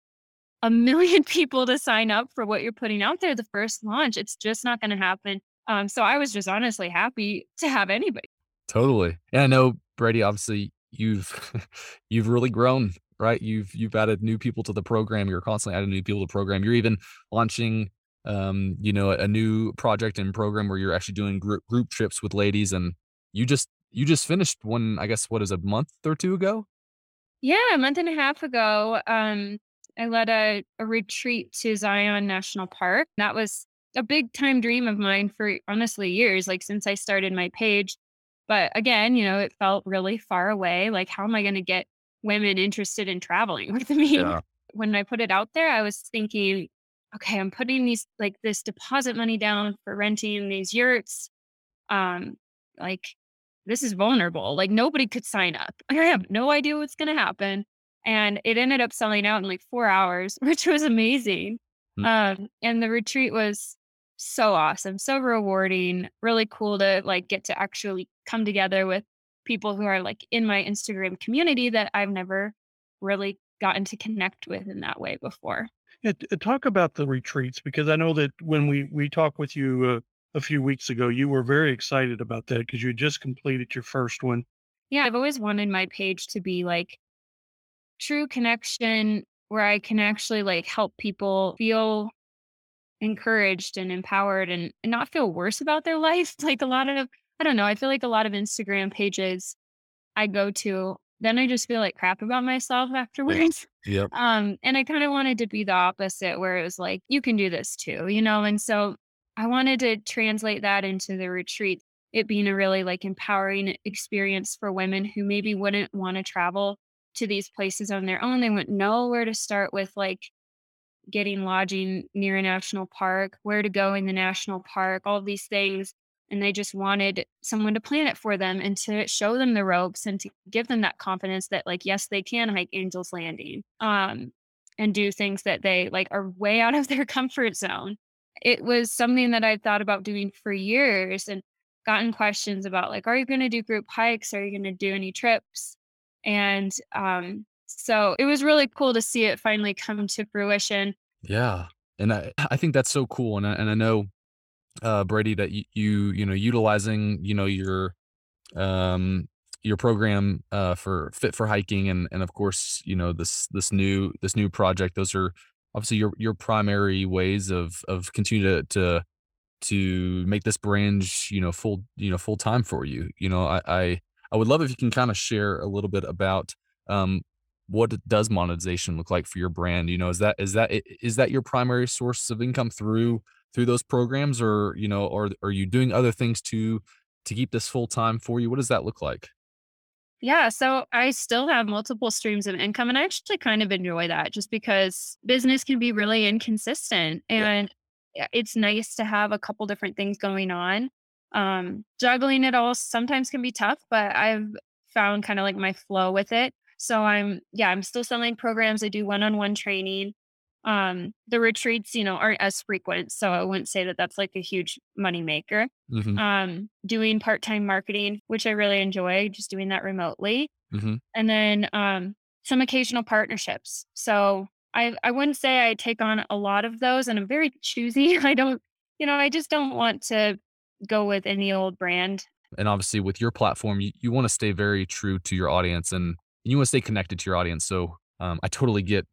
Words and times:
a 0.62 0.69
million 0.69 1.23
people 1.25 1.65
to 1.65 1.77
sign 1.77 2.12
up 2.12 2.27
for 2.34 2.45
what 2.45 2.62
you're 2.62 2.71
putting 2.71 3.01
out 3.01 3.21
there 3.21 3.36
the 3.36 3.45
first 3.45 3.84
launch. 3.84 4.17
It's 4.17 4.36
just 4.36 4.63
not 4.63 4.81
going 4.81 4.91
to 4.91 4.97
happen. 4.97 5.41
Um, 5.67 5.88
so 5.88 6.03
I 6.03 6.17
was 6.17 6.34
just 6.34 6.47
honestly 6.47 6.89
happy 6.89 7.47
to 7.60 7.69
have 7.69 7.89
anybody. 7.89 8.29
Totally. 8.67 9.17
And 9.31 9.41
I 9.41 9.47
know 9.47 9.73
Bradee, 9.99 10.25
obviously 10.25 10.71
you've 10.91 11.53
you've 12.10 12.27
really 12.27 12.49
grown, 12.49 12.91
right? 13.21 13.41
You've 13.41 13.73
you've 13.73 13.95
added 13.95 14.21
new 14.21 14.38
people 14.38 14.63
to 14.63 14.73
the 14.73 14.84
program. 14.84 15.29
You're 15.29 15.41
constantly 15.41 15.77
adding 15.77 15.89
new 15.89 16.03
people 16.03 16.21
to 16.21 16.27
the 16.27 16.31
program. 16.31 16.63
You're 16.63 16.73
even 16.73 16.97
launching 17.31 17.91
um, 18.25 18.75
you 18.79 18.93
know, 18.93 19.12
a 19.12 19.27
new 19.27 19.73
project 19.73 20.19
and 20.19 20.34
program 20.34 20.69
where 20.69 20.77
you're 20.77 20.93
actually 20.93 21.13
doing 21.13 21.39
group 21.39 21.65
group 21.67 21.89
trips 21.89 22.21
with 22.21 22.34
ladies 22.34 22.73
and 22.73 22.93
you 23.34 23.45
just 23.45 23.69
you 23.91 24.05
just 24.05 24.25
finished 24.25 24.60
one, 24.63 24.97
I 24.99 25.07
guess 25.07 25.25
what 25.25 25.41
is 25.41 25.51
a 25.51 25.57
month 25.57 25.89
or 26.05 26.15
two 26.15 26.34
ago? 26.34 26.67
Yeah, 27.41 27.73
a 27.73 27.77
month 27.77 27.97
and 27.97 28.07
a 28.07 28.13
half 28.13 28.43
ago, 28.43 29.01
um, 29.07 29.57
I 29.97 30.05
led 30.05 30.29
a, 30.29 30.63
a 30.79 30.86
retreat 30.86 31.51
to 31.62 31.75
Zion 31.75 32.27
National 32.27 32.67
Park. 32.67 33.07
That 33.17 33.36
was 33.36 33.65
a 33.95 34.03
big 34.03 34.31
time 34.31 34.62
dream 34.62 34.88
of 34.88 34.97
mine 34.97 35.29
for 35.36 35.57
honestly 35.67 36.12
years, 36.12 36.47
like 36.47 36.63
since 36.63 36.88
I 36.88 36.93
started 36.93 37.34
my 37.34 37.49
page. 37.53 37.97
But 38.47 38.71
again, 38.75 39.15
you 39.15 39.25
know, 39.25 39.39
it 39.39 39.53
felt 39.60 39.84
really 39.86 40.17
far 40.17 40.49
away. 40.49 40.89
Like, 40.89 41.10
how 41.10 41.23
am 41.23 41.36
I 41.36 41.41
going 41.41 41.55
to 41.55 41.62
get 41.62 41.88
women 42.23 42.57
interested 42.57 43.07
in 43.07 43.19
traveling 43.19 43.73
with 43.73 43.89
me? 43.89 44.17
Yeah. 44.17 44.41
When 44.73 44.95
I 44.95 45.03
put 45.03 45.19
it 45.19 45.31
out 45.31 45.49
there, 45.53 45.69
I 45.69 45.81
was 45.81 45.97
thinking, 46.13 46.69
okay, 47.13 47.38
I'm 47.38 47.51
putting 47.51 47.86
these 47.86 48.07
like 48.19 48.38
this 48.41 48.63
deposit 48.63 49.17
money 49.17 49.38
down 49.38 49.75
for 49.84 49.93
renting 49.93 50.47
these 50.47 50.73
yurts. 50.73 51.29
Um, 51.89 52.38
like 52.79 53.05
this 53.65 53.84
is 53.84 53.93
vulnerable. 53.93 54.55
Like 54.55 54.71
nobody 54.71 55.07
could 55.07 55.25
sign 55.25 55.55
up. 55.55 55.75
I 55.89 55.95
have 55.95 56.29
no 56.29 56.51
idea 56.51 56.77
what's 56.77 56.95
going 56.95 57.13
to 57.13 57.21
happen. 57.21 57.65
And 58.05 58.41
it 58.43 58.57
ended 58.57 58.81
up 58.81 58.93
selling 58.93 59.27
out 59.27 59.43
in 59.43 59.47
like 59.47 59.62
four 59.69 59.88
hours, 59.88 60.38
which 60.41 60.65
was 60.65 60.84
amazing. 60.84 61.60
Mm. 61.99 62.05
Um, 62.39 62.47
and 62.62 62.81
the 62.81 62.89
retreat 62.89 63.34
was 63.34 63.75
so 64.17 64.53
awesome, 64.53 64.97
so 64.97 65.17
rewarding, 65.17 66.07
really 66.21 66.45
cool 66.49 66.77
to 66.77 67.01
like 67.03 67.27
get 67.27 67.45
to 67.45 67.60
actually 67.60 68.07
come 68.25 68.45
together 68.45 68.86
with 68.86 69.03
people 69.45 69.75
who 69.75 69.84
are 69.84 70.01
like 70.01 70.25
in 70.32 70.45
my 70.45 70.63
Instagram 70.63 71.19
community 71.19 71.69
that 71.69 71.91
I've 71.93 72.10
never 72.10 72.54
really 73.01 73.39
gotten 73.60 73.86
to 73.86 73.97
connect 73.97 74.47
with 74.47 74.67
in 74.67 74.82
that 74.82 74.99
way 74.99 75.17
before. 75.21 75.67
Yeah, 76.04 76.13
talk 76.39 76.65
about 76.65 76.95
the 76.95 77.06
retreats 77.06 77.60
because 77.60 77.88
I 77.88 77.95
know 77.95 78.13
that 78.13 78.32
when 78.41 78.67
we 78.67 78.89
we 78.91 79.10
talked 79.10 79.38
with 79.38 79.56
you 79.56 79.86
uh, 79.86 79.99
a 80.38 80.41
few 80.41 80.62
weeks 80.62 80.89
ago, 80.89 81.10
you 81.10 81.30
were 81.30 81.43
very 81.43 81.71
excited 81.71 82.21
about 82.21 82.47
that 82.47 82.60
because 82.60 82.82
you 82.82 82.89
had 82.89 82.97
just 82.97 83.21
completed 83.21 83.75
your 83.75 83.84
first 83.84 84.23
one. 84.23 84.43
Yeah, 84.89 85.04
I've 85.04 85.15
always 85.15 85.39
wanted 85.39 85.69
my 85.69 85.86
page 85.88 86.27
to 86.27 86.41
be 86.41 86.63
like 86.63 86.97
true 87.99 88.27
connection 88.27 89.23
where 89.49 89.65
I 89.65 89.80
can 89.80 89.99
actually 89.99 90.43
like 90.43 90.65
help 90.65 90.95
people 90.97 91.56
feel 91.58 92.10
encouraged 92.99 93.77
and 93.77 93.91
empowered 93.91 94.49
and, 94.49 94.71
and 94.84 94.91
not 94.91 95.10
feel 95.10 95.32
worse 95.32 95.61
about 95.61 95.84
their 95.84 95.97
life. 95.99 96.36
Like 96.41 96.61
a 96.61 96.65
lot 96.68 96.89
of, 96.89 97.07
I 97.41 97.43
don't 97.43 97.55
know, 97.55 97.65
I 97.65 97.73
feel 97.73 97.89
like 97.89 98.03
a 98.03 98.07
lot 98.07 98.27
of 98.27 98.33
Instagram 98.33 98.93
pages 98.93 99.55
I 100.15 100.27
go 100.27 100.51
to, 100.51 100.95
then 101.21 101.39
I 101.39 101.47
just 101.47 101.67
feel 101.67 101.79
like 101.79 101.95
crap 101.95 102.21
about 102.21 102.43
myself 102.43 102.91
afterwards. 102.95 103.65
Yep. 103.87 104.11
Um, 104.13 104.57
and 104.61 104.77
I 104.77 104.83
kind 104.83 105.03
of 105.03 105.09
wanted 105.09 105.39
to 105.39 105.47
be 105.47 105.63
the 105.63 105.71
opposite 105.71 106.39
where 106.39 106.59
it 106.59 106.63
was 106.63 106.77
like, 106.77 107.01
you 107.07 107.19
can 107.19 107.37
do 107.37 107.49
this 107.49 107.75
too, 107.75 108.07
you 108.07 108.21
know? 108.21 108.43
And 108.43 108.61
so 108.61 108.95
I 109.35 109.47
wanted 109.47 109.79
to 109.79 109.97
translate 109.97 110.61
that 110.61 110.85
into 110.85 111.17
the 111.17 111.31
retreat, 111.31 111.81
it 112.13 112.27
being 112.27 112.47
a 112.47 112.55
really 112.55 112.83
like 112.83 113.05
empowering 113.05 113.75
experience 113.85 114.55
for 114.59 114.71
women 114.71 115.03
who 115.03 115.23
maybe 115.23 115.55
wouldn't 115.55 115.91
want 115.95 116.17
to 116.17 116.23
travel 116.23 116.77
to 117.15 117.25
these 117.25 117.49
places 117.49 117.89
on 117.89 118.05
their 118.05 118.23
own. 118.23 118.39
They 118.39 118.51
wouldn't 118.51 118.69
know 118.69 119.07
where 119.07 119.25
to 119.25 119.33
start 119.33 119.73
with 119.73 119.91
like 119.95 120.21
getting 121.09 121.43
lodging 121.43 122.03
near 122.13 122.37
a 122.37 122.41
national 122.43 122.85
park, 122.85 123.39
where 123.41 123.63
to 123.63 123.69
go 123.69 123.95
in 123.95 124.05
the 124.05 124.13
national 124.13 124.63
park, 124.71 125.01
all 125.07 125.23
these 125.23 125.47
things. 125.47 125.95
And 126.32 126.41
they 126.41 126.51
just 126.51 126.73
wanted 126.73 127.25
someone 127.43 127.75
to 127.75 127.82
plan 127.82 128.07
it 128.07 128.17
for 128.17 128.38
them 128.38 128.59
and 128.61 128.75
to 128.77 129.05
show 129.07 129.38
them 129.38 129.53
the 129.53 129.65
ropes 129.65 130.05
and 130.05 130.19
to 130.21 130.29
give 130.49 130.67
them 130.67 130.82
that 130.82 130.97
confidence 130.97 131.49
that, 131.49 131.67
like, 131.67 131.86
yes, 131.86 132.07
they 132.07 132.23
can 132.23 132.49
hike 132.49 132.69
Angel's 132.73 133.11
Landing. 133.13 133.63
Um, 133.79 134.32
and 134.77 134.95
do 134.95 135.11
things 135.11 135.43
that 135.43 135.61
they 135.61 135.89
like 135.91 136.07
are 136.11 136.29
way 136.38 136.59
out 136.61 136.75
of 136.75 136.88
their 136.88 137.05
comfort 137.05 137.55
zone. 137.55 137.97
It 138.41 138.63
was 138.63 138.91
something 138.91 139.32
that 139.32 139.43
I'd 139.43 139.61
thought 139.61 139.82
about 139.82 140.03
doing 140.03 140.32
for 140.43 140.51
years 140.51 141.27
and 141.27 141.43
gotten 141.86 142.11
questions 142.11 142.65
about 142.65 142.89
like, 142.89 143.07
are 143.07 143.15
you 143.15 143.25
going 143.25 143.39
to 143.41 143.49
do 143.49 143.61
group 143.61 143.86
hikes? 143.88 144.34
Are 144.34 144.43
you 144.43 144.51
going 144.51 144.63
to 144.63 144.71
do 144.71 144.93
any 144.93 145.11
trips? 145.11 145.75
And 146.25 146.71
um, 146.95 147.45
so 147.67 148.15
it 148.17 148.25
was 148.25 148.43
really 148.43 148.67
cool 148.67 148.93
to 148.93 149.01
see 149.01 149.25
it 149.25 149.39
finally 149.39 149.73
come 149.73 150.07
to 150.07 150.25
fruition. 150.25 150.95
Yeah. 151.21 151.67
And 151.99 152.11
I, 152.11 152.32
I 152.51 152.57
think 152.57 152.73
that's 152.73 152.91
so 152.91 153.05
cool. 153.05 153.38
And 153.38 153.45
I, 153.45 153.53
and 153.53 153.69
I 153.69 153.75
know, 153.75 154.05
uh, 154.82 155.03
Bradee, 155.03 155.38
that 155.38 155.51
you, 155.51 155.63
you, 155.74 156.11
you 156.11 156.26
know, 156.26 156.34
utilizing, 156.34 157.19
you 157.22 157.34
know, 157.34 157.45
your, 157.45 157.95
um, 158.55 159.28
your 159.63 159.78
program, 159.78 160.43
uh, 160.51 160.76
for 160.76 161.11
fit 161.13 161.36
for 161.36 161.47
hiking 161.47 161.89
and, 161.89 162.07
and 162.11 162.24
of 162.24 162.34
course, 162.34 162.82
you 162.86 162.95
know, 162.95 163.13
this, 163.13 163.47
this 163.51 163.72
new, 163.72 164.11
this 164.22 164.36
new 164.36 164.49
project, 164.49 164.95
those 164.95 165.13
are 165.13 165.34
obviously 165.76 165.97
your, 165.97 166.11
your 166.17 166.34
primary 166.34 167.05
ways 167.05 167.51
of, 167.51 167.84
of 167.88 168.11
continue 168.13 168.43
to, 168.43 168.63
to, 168.63 169.03
to 169.61 170.26
make 170.26 170.43
this 170.43 170.57
brand, 170.57 171.03
you 171.30 171.39
know, 171.39 171.51
full, 171.51 171.84
you 171.95 172.09
know, 172.09 172.17
full 172.17 172.38
time 172.38 172.63
for 172.63 172.86
you. 172.86 173.09
You 173.19 173.30
know, 173.30 173.45
I, 173.45 173.61
I, 173.67 174.01
I 174.32 174.38
would 174.38 174.47
love 174.47 174.61
if 174.61 174.69
you 174.69 174.76
can 174.76 174.91
kind 174.91 175.11
of 175.11 175.17
share 175.17 175.59
a 175.59 175.67
little 175.67 175.89
bit 175.89 176.03
about, 176.03 176.55
um, 176.89 177.22
what 177.67 177.93
does 178.05 178.30
monetization 178.30 178.97
look 178.97 179.09
like 179.09 179.26
for 179.26 179.39
your 179.39 179.47
brand? 179.47 179.89
You 179.89 179.97
know, 179.97 180.09
is 180.09 180.19
that 180.19 180.36
is 180.38 180.51
that 180.53 180.72
is 181.01 181.15
that 181.15 181.32
your 181.32 181.41
primary 181.41 181.88
source 181.88 182.30
of 182.30 182.41
income 182.41 182.69
through 182.69 183.22
through 183.54 183.66
those 183.66 183.84
programs, 183.84 184.41
or 184.41 184.74
you 184.78 184.88
know, 184.88 185.06
or 185.06 185.30
are 185.43 185.52
you 185.52 185.66
doing 185.66 185.91
other 185.91 186.12
things 186.12 186.41
to 186.43 186.82
to 187.26 187.36
keep 187.36 187.52
this 187.52 187.68
full 187.68 187.88
time 187.88 188.20
for 188.20 188.39
you? 188.39 188.49
What 188.49 188.58
does 188.58 188.70
that 188.70 188.84
look 188.84 189.02
like? 189.02 189.30
Yeah, 190.22 190.49
so 190.49 190.86
I 190.93 191.10
still 191.12 191.47
have 191.47 191.68
multiple 191.68 192.12
streams 192.12 192.45
of 192.45 192.56
income, 192.56 192.89
and 192.89 192.97
I 192.97 193.04
actually 193.04 193.39
kind 193.39 193.64
of 193.64 193.72
enjoy 193.72 194.08
that, 194.08 194.32
just 194.32 194.52
because 194.52 195.18
business 195.26 195.64
can 195.64 195.80
be 195.80 195.91
really 195.91 196.28
inconsistent, 196.28 197.24
and 197.28 197.74
yeah. 198.16 198.28
it's 198.32 198.56
nice 198.56 198.93
to 198.95 199.04
have 199.04 199.32
a 199.32 199.39
couple 199.39 199.66
different 199.66 199.97
things 199.97 200.20
going 200.20 200.52
on. 200.52 200.89
Um, 201.32 201.86
juggling 201.99 202.43
it 202.43 202.54
all 202.54 202.76
sometimes 202.76 203.30
can 203.30 203.41
be 203.41 203.52
tough, 203.52 203.80
but 203.89 204.16
I've 204.16 204.47
found 204.93 205.24
kind 205.24 205.39
of 205.39 205.43
like 205.43 205.56
my 205.56 205.74
flow 205.74 206.12
with 206.12 206.32
it. 206.32 206.54
So 206.78 207.02
I'm 207.02 207.41
yeah, 207.54 207.70
I'm 207.70 207.84
still 207.84 208.04
selling 208.04 208.36
programs. 208.36 208.84
I 208.84 208.89
do 208.89 209.06
one-on-one 209.06 209.56
training. 209.56 210.14
Um, 210.64 211.14
the 211.28 211.39
retreats, 211.39 211.95
you 211.95 212.03
know, 212.03 212.16
aren't 212.16 212.41
as 212.41 212.62
frequent, 212.62 213.12
so 213.12 213.32
I 213.32 213.43
wouldn't 213.43 213.68
say 213.70 213.84
that 213.86 213.97
that's 213.97 214.18
like 214.18 214.32
a 214.36 214.41
huge 214.41 214.80
money 214.95 215.22
maker. 215.22 215.68
hmm 215.89 216.18
Um, 216.18 216.70
doing 216.86 217.20
part-time 217.20 217.66
marketing, 217.66 218.22
which 218.28 218.45
I 218.45 218.51
really 218.51 218.80
enjoy, 218.82 219.30
just 219.30 219.49
doing 219.49 219.70
that 219.70 219.84
remotely, 219.84 220.49
hmm 220.72 220.95
and 221.16 221.30
then 221.30 221.68
um, 221.74 222.16
some 222.43 222.62
occasional 222.62 223.03
partnerships. 223.03 223.86
So 223.93 224.47
I 224.74 224.93
I 225.03 225.12
wouldn't 225.12 225.38
say 225.38 225.68
I 225.70 225.74
take 225.74 226.01
on 226.01 226.26
a 226.30 226.38
lot 226.38 226.64
of 226.66 226.80
those, 226.80 227.07
and 227.07 227.18
I'm 227.20 227.28
very 227.28 227.51
choosy. 227.62 228.18
I 228.24 228.34
don't, 228.34 228.62
you 228.99 229.05
know, 229.07 229.16
I 229.16 229.30
just 229.30 229.49
don't 229.49 229.76
want 229.76 230.03
to 230.03 230.39
go 230.88 231.05
with 231.05 231.26
any 231.26 231.51
old 231.51 231.78
brand. 231.78 232.26
And 232.57 232.68
obviously, 232.68 232.99
with 232.99 233.20
your 233.22 233.32
platform, 233.32 233.80
you, 233.82 233.91
you 233.99 234.12
want 234.12 234.26
to 234.26 234.30
stay 234.30 234.51
very 234.51 234.86
true 234.86 235.20
to 235.20 235.36
your 235.36 235.49
audience, 235.49 235.91
and 235.91 236.16
you 236.43 236.57
want 236.57 236.66
to 236.66 236.70
stay 236.70 236.82
connected 236.82 237.18
to 237.20 237.30
your 237.30 237.36
audience. 237.38 237.66
So 237.66 237.97
um, 238.20 238.39
I 238.43 238.47
totally 238.47 238.82
get, 238.82 239.07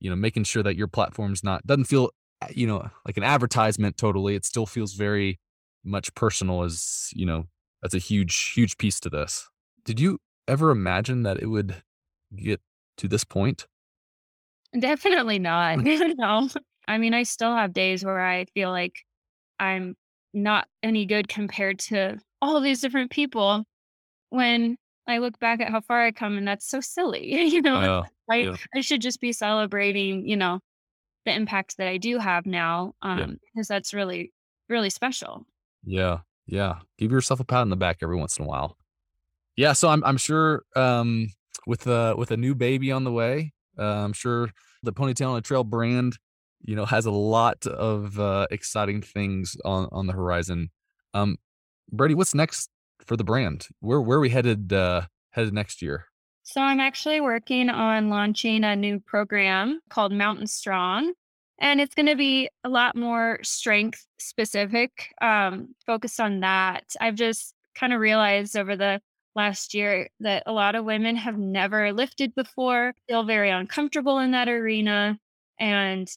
you 0.00 0.10
know, 0.10 0.16
making 0.16 0.44
sure 0.44 0.62
that 0.62 0.76
your 0.76 0.88
platform's 0.88 1.44
not 1.44 1.66
doesn't 1.66 1.84
feel, 1.84 2.10
uh, 2.42 2.48
you 2.50 2.66
know, 2.66 2.90
like 3.06 3.16
an 3.16 3.22
advertisement. 3.22 3.96
Totally, 3.96 4.34
it 4.34 4.44
still 4.44 4.66
feels 4.66 4.94
very 4.94 5.38
much 5.84 6.14
personal. 6.14 6.62
As 6.62 7.10
you 7.14 7.26
know, 7.26 7.44
that's 7.82 7.94
a 7.94 7.98
huge, 7.98 8.52
huge 8.52 8.78
piece 8.78 8.98
to 9.00 9.10
this. 9.10 9.48
Did 9.84 10.00
you 10.00 10.18
ever 10.48 10.70
imagine 10.70 11.22
that 11.22 11.40
it 11.40 11.46
would 11.46 11.82
get 12.34 12.60
to 12.96 13.08
this 13.08 13.24
point? 13.24 13.66
Definitely 14.78 15.38
not. 15.38 15.78
no. 15.82 16.48
I 16.86 16.98
mean, 16.98 17.14
I 17.14 17.22
still 17.22 17.54
have 17.54 17.72
days 17.72 18.04
where 18.04 18.20
I 18.20 18.46
feel 18.46 18.70
like 18.70 18.94
I'm 19.58 19.96
not 20.32 20.68
any 20.82 21.06
good 21.06 21.28
compared 21.28 21.78
to 21.78 22.18
all 22.40 22.60
these 22.60 22.80
different 22.80 23.10
people 23.10 23.64
when 24.30 24.76
I 25.06 25.18
look 25.18 25.38
back 25.38 25.60
at 25.60 25.70
how 25.70 25.80
far 25.80 26.02
I 26.02 26.12
come 26.12 26.38
and 26.38 26.46
that's 26.46 26.68
so 26.68 26.80
silly. 26.80 27.32
you 27.48 27.62
know, 27.62 28.04
right? 28.30 28.46
yeah, 28.46 28.56
I 28.74 28.80
should 28.80 29.02
just 29.02 29.20
be 29.20 29.32
celebrating, 29.32 30.26
you 30.28 30.36
know, 30.36 30.60
the 31.26 31.34
impact 31.34 31.76
that 31.78 31.88
I 31.88 31.96
do 31.98 32.18
have 32.18 32.46
now. 32.46 32.94
yeah, 33.04 33.24
Um, 33.24 33.38
because 33.54 33.68
that's 33.68 33.92
really, 33.92 34.32
really 34.68 34.90
special. 34.90 35.46
yeah, 35.84 36.18
yeah. 36.46 36.76
Give 36.98 37.10
yourself 37.12 37.40
a 37.40 37.44
pat 37.44 37.60
on 37.60 37.70
the 37.70 37.76
back 37.76 37.98
every 38.02 38.16
once 38.16 38.38
in 38.38 38.44
a 38.44 38.48
while. 38.48 38.76
Yeah, 39.56 39.72
so 39.74 39.88
I'm 39.88 40.02
I'm 40.04 40.16
sure 40.16 40.62
um 40.76 41.26
with 41.66 41.86
uh 41.86 42.14
with 42.16 42.30
a 42.30 42.36
new 42.36 42.54
baby 42.54 42.90
on 42.92 43.04
the 43.04 43.12
way, 43.12 43.52
uh, 43.78 43.82
I'm 44.04 44.12
sure 44.14 44.50
the 44.82 44.92
Ponytail 44.92 45.30
on 45.30 45.36
a 45.38 45.42
Trail 45.42 45.64
brand, 45.64 46.16
you 46.62 46.74
know, 46.76 46.86
has 46.86 47.04
a 47.06 47.10
lot 47.10 47.66
of 47.66 48.18
uh 48.18 48.46
exciting 48.50 49.02
things 49.02 49.56
on 49.64 49.88
on 49.92 50.06
the 50.06 50.12
horizon. 50.14 50.70
Um 51.12 51.36
Bradee, 51.92 52.14
what's 52.14 52.34
next 52.34 52.70
for 53.04 53.16
the 53.16 53.24
brand? 53.24 53.66
Where 53.80 54.00
where 54.00 54.18
are 54.18 54.20
we 54.20 54.30
headed 54.30 54.72
uh 54.72 55.02
headed 55.32 55.52
next 55.52 55.82
year? 55.82 56.06
So 56.42 56.60
I'm 56.60 56.80
actually 56.80 57.20
working 57.20 57.70
on 57.70 58.08
launching 58.08 58.64
a 58.64 58.74
new 58.74 59.00
program 59.00 59.80
called 59.88 60.12
Mountain 60.12 60.46
Strong. 60.46 61.12
And 61.58 61.80
it's 61.80 61.94
going 61.94 62.06
to 62.06 62.16
be 62.16 62.48
a 62.64 62.68
lot 62.68 62.96
more 62.96 63.38
strength 63.42 64.06
specific, 64.18 65.12
um, 65.20 65.74
focused 65.86 66.18
on 66.18 66.40
that. 66.40 66.84
I've 67.00 67.16
just 67.16 67.54
kind 67.74 67.92
of 67.92 68.00
realized 68.00 68.56
over 68.56 68.76
the 68.76 69.00
last 69.36 69.74
year 69.74 70.08
that 70.20 70.42
a 70.46 70.52
lot 70.52 70.74
of 70.74 70.84
women 70.84 71.16
have 71.16 71.38
never 71.38 71.92
lifted 71.92 72.34
before, 72.34 72.94
feel 73.08 73.24
very 73.24 73.50
uncomfortable 73.50 74.18
in 74.18 74.32
that 74.32 74.48
arena, 74.48 75.18
and 75.58 76.10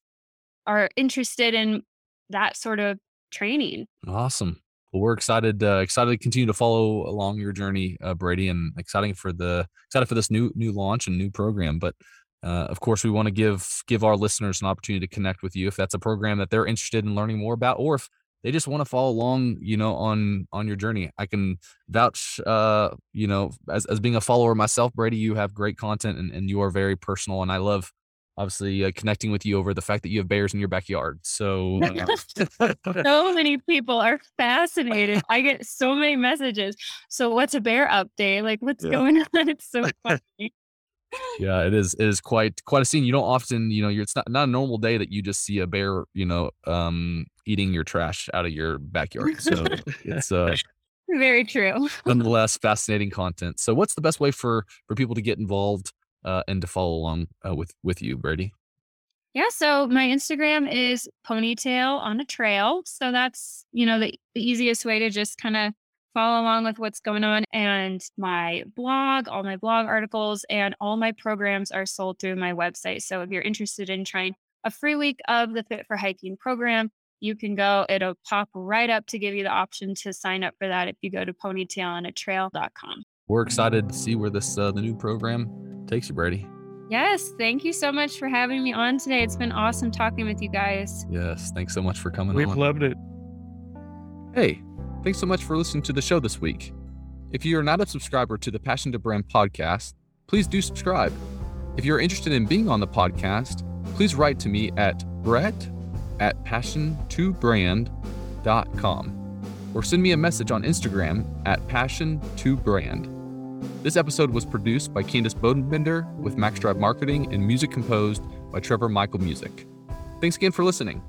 are 0.65 0.89
interested 0.95 1.53
in 1.53 1.83
that 2.29 2.55
sort 2.57 2.79
of 2.79 2.97
training. 3.29 3.85
Awesome. 4.07 4.62
Well, 4.93 5.01
we're 5.01 5.13
excited 5.13 5.63
uh, 5.63 5.77
excited 5.77 6.11
to 6.11 6.17
continue 6.17 6.45
to 6.45 6.53
follow 6.53 7.07
along 7.09 7.39
your 7.39 7.51
journey, 7.51 7.97
uh, 8.01 8.13
Bradee, 8.13 8.51
and 8.51 8.73
exciting 8.77 9.15
for 9.15 9.33
the 9.33 9.67
excited 9.87 10.05
for 10.05 10.13
this 10.13 10.29
new 10.29 10.51
new 10.55 10.71
launch 10.71 11.07
and 11.07 11.17
new 11.17 11.31
program. 11.31 11.79
But 11.79 11.95
uh, 12.43 12.67
of 12.69 12.79
course, 12.79 13.03
we 13.03 13.09
want 13.09 13.25
to 13.25 13.31
give 13.31 13.83
give 13.87 14.03
our 14.03 14.15
listeners 14.15 14.61
an 14.61 14.67
opportunity 14.67 15.07
to 15.07 15.13
connect 15.13 15.41
with 15.41 15.55
you 15.55 15.67
if 15.67 15.75
that's 15.75 15.95
a 15.95 15.99
program 15.99 16.37
that 16.37 16.51
they're 16.51 16.67
interested 16.67 17.05
in 17.05 17.15
learning 17.15 17.39
more 17.39 17.55
about, 17.55 17.77
or 17.79 17.95
if 17.95 18.07
they 18.43 18.51
just 18.51 18.67
want 18.67 18.81
to 18.81 18.85
follow 18.85 19.09
along, 19.09 19.57
you 19.61 19.77
know, 19.77 19.95
on 19.95 20.47
on 20.51 20.67
your 20.67 20.75
journey. 20.75 21.09
I 21.17 21.25
can 21.25 21.57
vouch, 21.89 22.39
uh, 22.45 22.91
you 23.13 23.25
know, 23.25 23.49
as 23.71 23.87
as 23.87 23.99
being 23.99 24.15
a 24.15 24.21
follower 24.21 24.53
myself, 24.53 24.93
Bradee, 24.93 25.17
you 25.17 25.33
have 25.33 25.55
great 25.55 25.75
content 25.75 26.19
and, 26.19 26.31
and 26.31 26.51
you 26.51 26.61
are 26.61 26.69
very 26.69 26.95
personal, 26.95 27.41
and 27.41 27.51
I 27.51 27.57
love 27.57 27.91
obviously 28.37 28.83
uh, 28.83 28.91
connecting 28.95 29.31
with 29.31 29.45
you 29.45 29.57
over 29.57 29.73
the 29.73 29.81
fact 29.81 30.03
that 30.03 30.09
you 30.09 30.19
have 30.19 30.27
bears 30.27 30.53
in 30.53 30.59
your 30.59 30.69
backyard. 30.69 31.19
So 31.23 31.79
uh, 31.83 32.73
so 33.03 33.33
many 33.33 33.57
people 33.57 33.99
are 33.99 34.19
fascinated. 34.37 35.21
I 35.29 35.41
get 35.41 35.65
so 35.65 35.95
many 35.95 36.15
messages. 36.15 36.75
So 37.09 37.29
what's 37.29 37.53
a 37.53 37.61
bear 37.61 37.87
update? 37.87 38.43
Like 38.43 38.61
what's 38.61 38.83
yeah. 38.83 38.91
going 38.91 39.17
on? 39.35 39.49
It's 39.49 39.69
so 39.69 39.85
funny. 40.03 40.53
Yeah, 41.37 41.63
it 41.63 41.75
is. 41.75 41.93
It 41.93 42.07
is 42.07 42.19
quite 42.19 42.63
quite 42.65 42.81
a 42.81 42.85
scene. 42.85 43.03
You 43.03 43.11
don't 43.11 43.23
often, 43.23 43.69
you 43.69 43.83
know, 43.83 43.89
you're 43.89 44.01
it's 44.01 44.15
not 44.15 44.27
not 44.29 44.47
a 44.47 44.51
normal 44.51 44.79
day 44.79 44.97
that 44.97 45.11
you 45.11 45.21
just 45.21 45.43
see 45.43 45.59
a 45.59 45.67
bear, 45.67 46.05
you 46.15 46.25
know, 46.25 46.49
um, 46.65 47.27
eating 47.45 47.71
your 47.71 47.83
trash 47.83 48.29
out 48.33 48.45
of 48.45 48.51
your 48.51 48.79
backyard. 48.79 49.39
So 49.39 49.63
it's 50.03 50.31
uh, 50.31 50.55
Very 51.07 51.43
true. 51.43 51.87
nonetheless 52.07 52.57
fascinating 52.57 53.11
content. 53.11 53.59
So, 53.59 53.75
what's 53.75 53.93
the 53.93 54.01
best 54.01 54.19
way 54.19 54.31
for 54.31 54.65
for 54.87 54.95
people 54.95 55.13
to 55.13 55.21
get 55.21 55.37
involved 55.37 55.93
uh, 56.25 56.43
and 56.47 56.61
to 56.61 56.67
follow 56.67 56.93
along 56.93 57.27
uh, 57.47 57.55
with 57.55 57.73
with 57.83 58.01
you, 58.01 58.17
Bradee? 58.17 58.51
Yeah, 59.33 59.49
so 59.49 59.87
my 59.87 60.05
Instagram 60.05 60.71
is 60.71 61.09
ponytail 61.27 61.99
on 61.99 62.19
a 62.19 62.25
trail. 62.25 62.83
So 62.85 63.11
that's, 63.11 63.65
you 63.71 63.87
know, 63.87 63.99
the, 63.99 64.13
the 64.35 64.47
easiest 64.47 64.85
way 64.85 64.99
to 64.99 65.09
just 65.09 65.39
kind 65.39 65.57
of 65.57 65.73
follow 66.13 66.39
along 66.39 66.65
with 66.65 66.77
what's 66.77 66.99
going 66.99 67.23
on. 67.23 67.43
And 67.51 67.99
my 68.15 68.63
blog, 68.75 69.27
all 69.27 69.41
my 69.41 69.57
blog 69.57 69.87
articles, 69.87 70.45
and 70.51 70.75
all 70.79 70.97
my 70.97 71.13
programs 71.13 71.71
are 71.71 71.87
sold 71.87 72.19
through 72.19 72.35
my 72.35 72.53
website. 72.53 73.01
So 73.01 73.21
if 73.23 73.31
you're 73.31 73.41
interested 73.41 73.89
in 73.89 74.05
trying 74.05 74.35
a 74.63 74.69
free 74.69 74.95
week 74.95 75.19
of 75.27 75.53
the 75.53 75.63
Fit 75.63 75.87
for 75.87 75.97
Hiking 75.97 76.37
program, 76.37 76.91
you 77.19 77.35
can 77.35 77.55
go, 77.55 77.87
it'll 77.89 78.15
pop 78.29 78.49
right 78.53 78.89
up 78.89 79.07
to 79.07 79.17
give 79.17 79.33
you 79.33 79.43
the 79.43 79.49
option 79.49 79.95
to 79.95 80.13
sign 80.13 80.43
up 80.43 80.53
for 80.59 80.67
that 80.67 80.89
if 80.89 80.97
you 81.01 81.09
go 81.09 81.25
to 81.25 81.33
ponytailonatrail.com. 81.33 83.03
We're 83.27 83.41
excited 83.41 83.89
to 83.89 83.95
see 83.95 84.15
where 84.15 84.29
this 84.29 84.57
uh, 84.57 84.71
the 84.71 84.81
new 84.81 84.95
program 84.95 85.72
takes 85.93 86.09
you, 86.09 86.15
Bradee. 86.15 86.47
Yes, 86.89 87.31
thank 87.37 87.63
you 87.63 87.71
so 87.71 87.91
much 87.91 88.17
for 88.19 88.27
having 88.27 88.63
me 88.63 88.73
on 88.73 88.97
today. 88.97 89.23
It's 89.23 89.35
been 89.35 89.51
awesome 89.51 89.91
talking 89.91 90.25
with 90.25 90.41
you 90.41 90.49
guys. 90.49 91.05
Yes, 91.09 91.51
thanks 91.55 91.73
so 91.73 91.81
much 91.81 91.99
for 91.99 92.11
coming 92.11 92.35
We've 92.35 92.49
on. 92.49 92.57
loved 92.57 92.83
it. 92.83 92.97
Hey, 94.35 94.61
thanks 95.03 95.19
so 95.19 95.25
much 95.25 95.43
for 95.43 95.57
listening 95.57 95.83
to 95.83 95.93
the 95.93 96.01
show 96.01 96.19
this 96.19 96.41
week. 96.41 96.73
If 97.31 97.45
you 97.45 97.57
are 97.57 97.63
not 97.63 97.81
a 97.81 97.85
subscriber 97.85 98.37
to 98.37 98.51
the 98.51 98.59
Passion 98.59 98.91
to 98.91 98.99
Brand 98.99 99.27
podcast, 99.27 99.93
please 100.27 100.47
do 100.47 100.61
subscribe. 100.61 101.13
If 101.77 101.85
you're 101.85 101.99
interested 101.99 102.33
in 102.33 102.45
being 102.45 102.69
on 102.69 102.79
the 102.79 102.87
podcast, 102.87 103.63
please 103.95 104.13
write 104.13 104.39
to 104.39 104.49
me 104.49 104.71
at 104.77 105.03
brett 105.23 105.69
at 106.19 106.43
passion2brand.com 106.43 109.19
or 109.73 109.83
send 109.83 110.03
me 110.03 110.11
a 110.11 110.17
message 110.17 110.51
on 110.51 110.63
Instagram 110.63 111.25
at 111.47 111.59
passion2brand. 111.67 113.12
This 113.83 113.95
episode 113.97 114.31
was 114.31 114.45
produced 114.45 114.93
by 114.93 115.03
Candace 115.03 115.33
Bodenbender 115.33 116.11
with 116.15 116.37
Max 116.37 116.59
Drive 116.59 116.77
Marketing 116.77 117.33
and 117.33 117.45
music 117.45 117.71
composed 117.71 118.23
by 118.51 118.59
Trevor 118.59 118.89
Michael 118.89 119.19
Music. 119.19 119.67
Thanks 120.21 120.37
again 120.37 120.51
for 120.51 120.63
listening. 120.63 121.01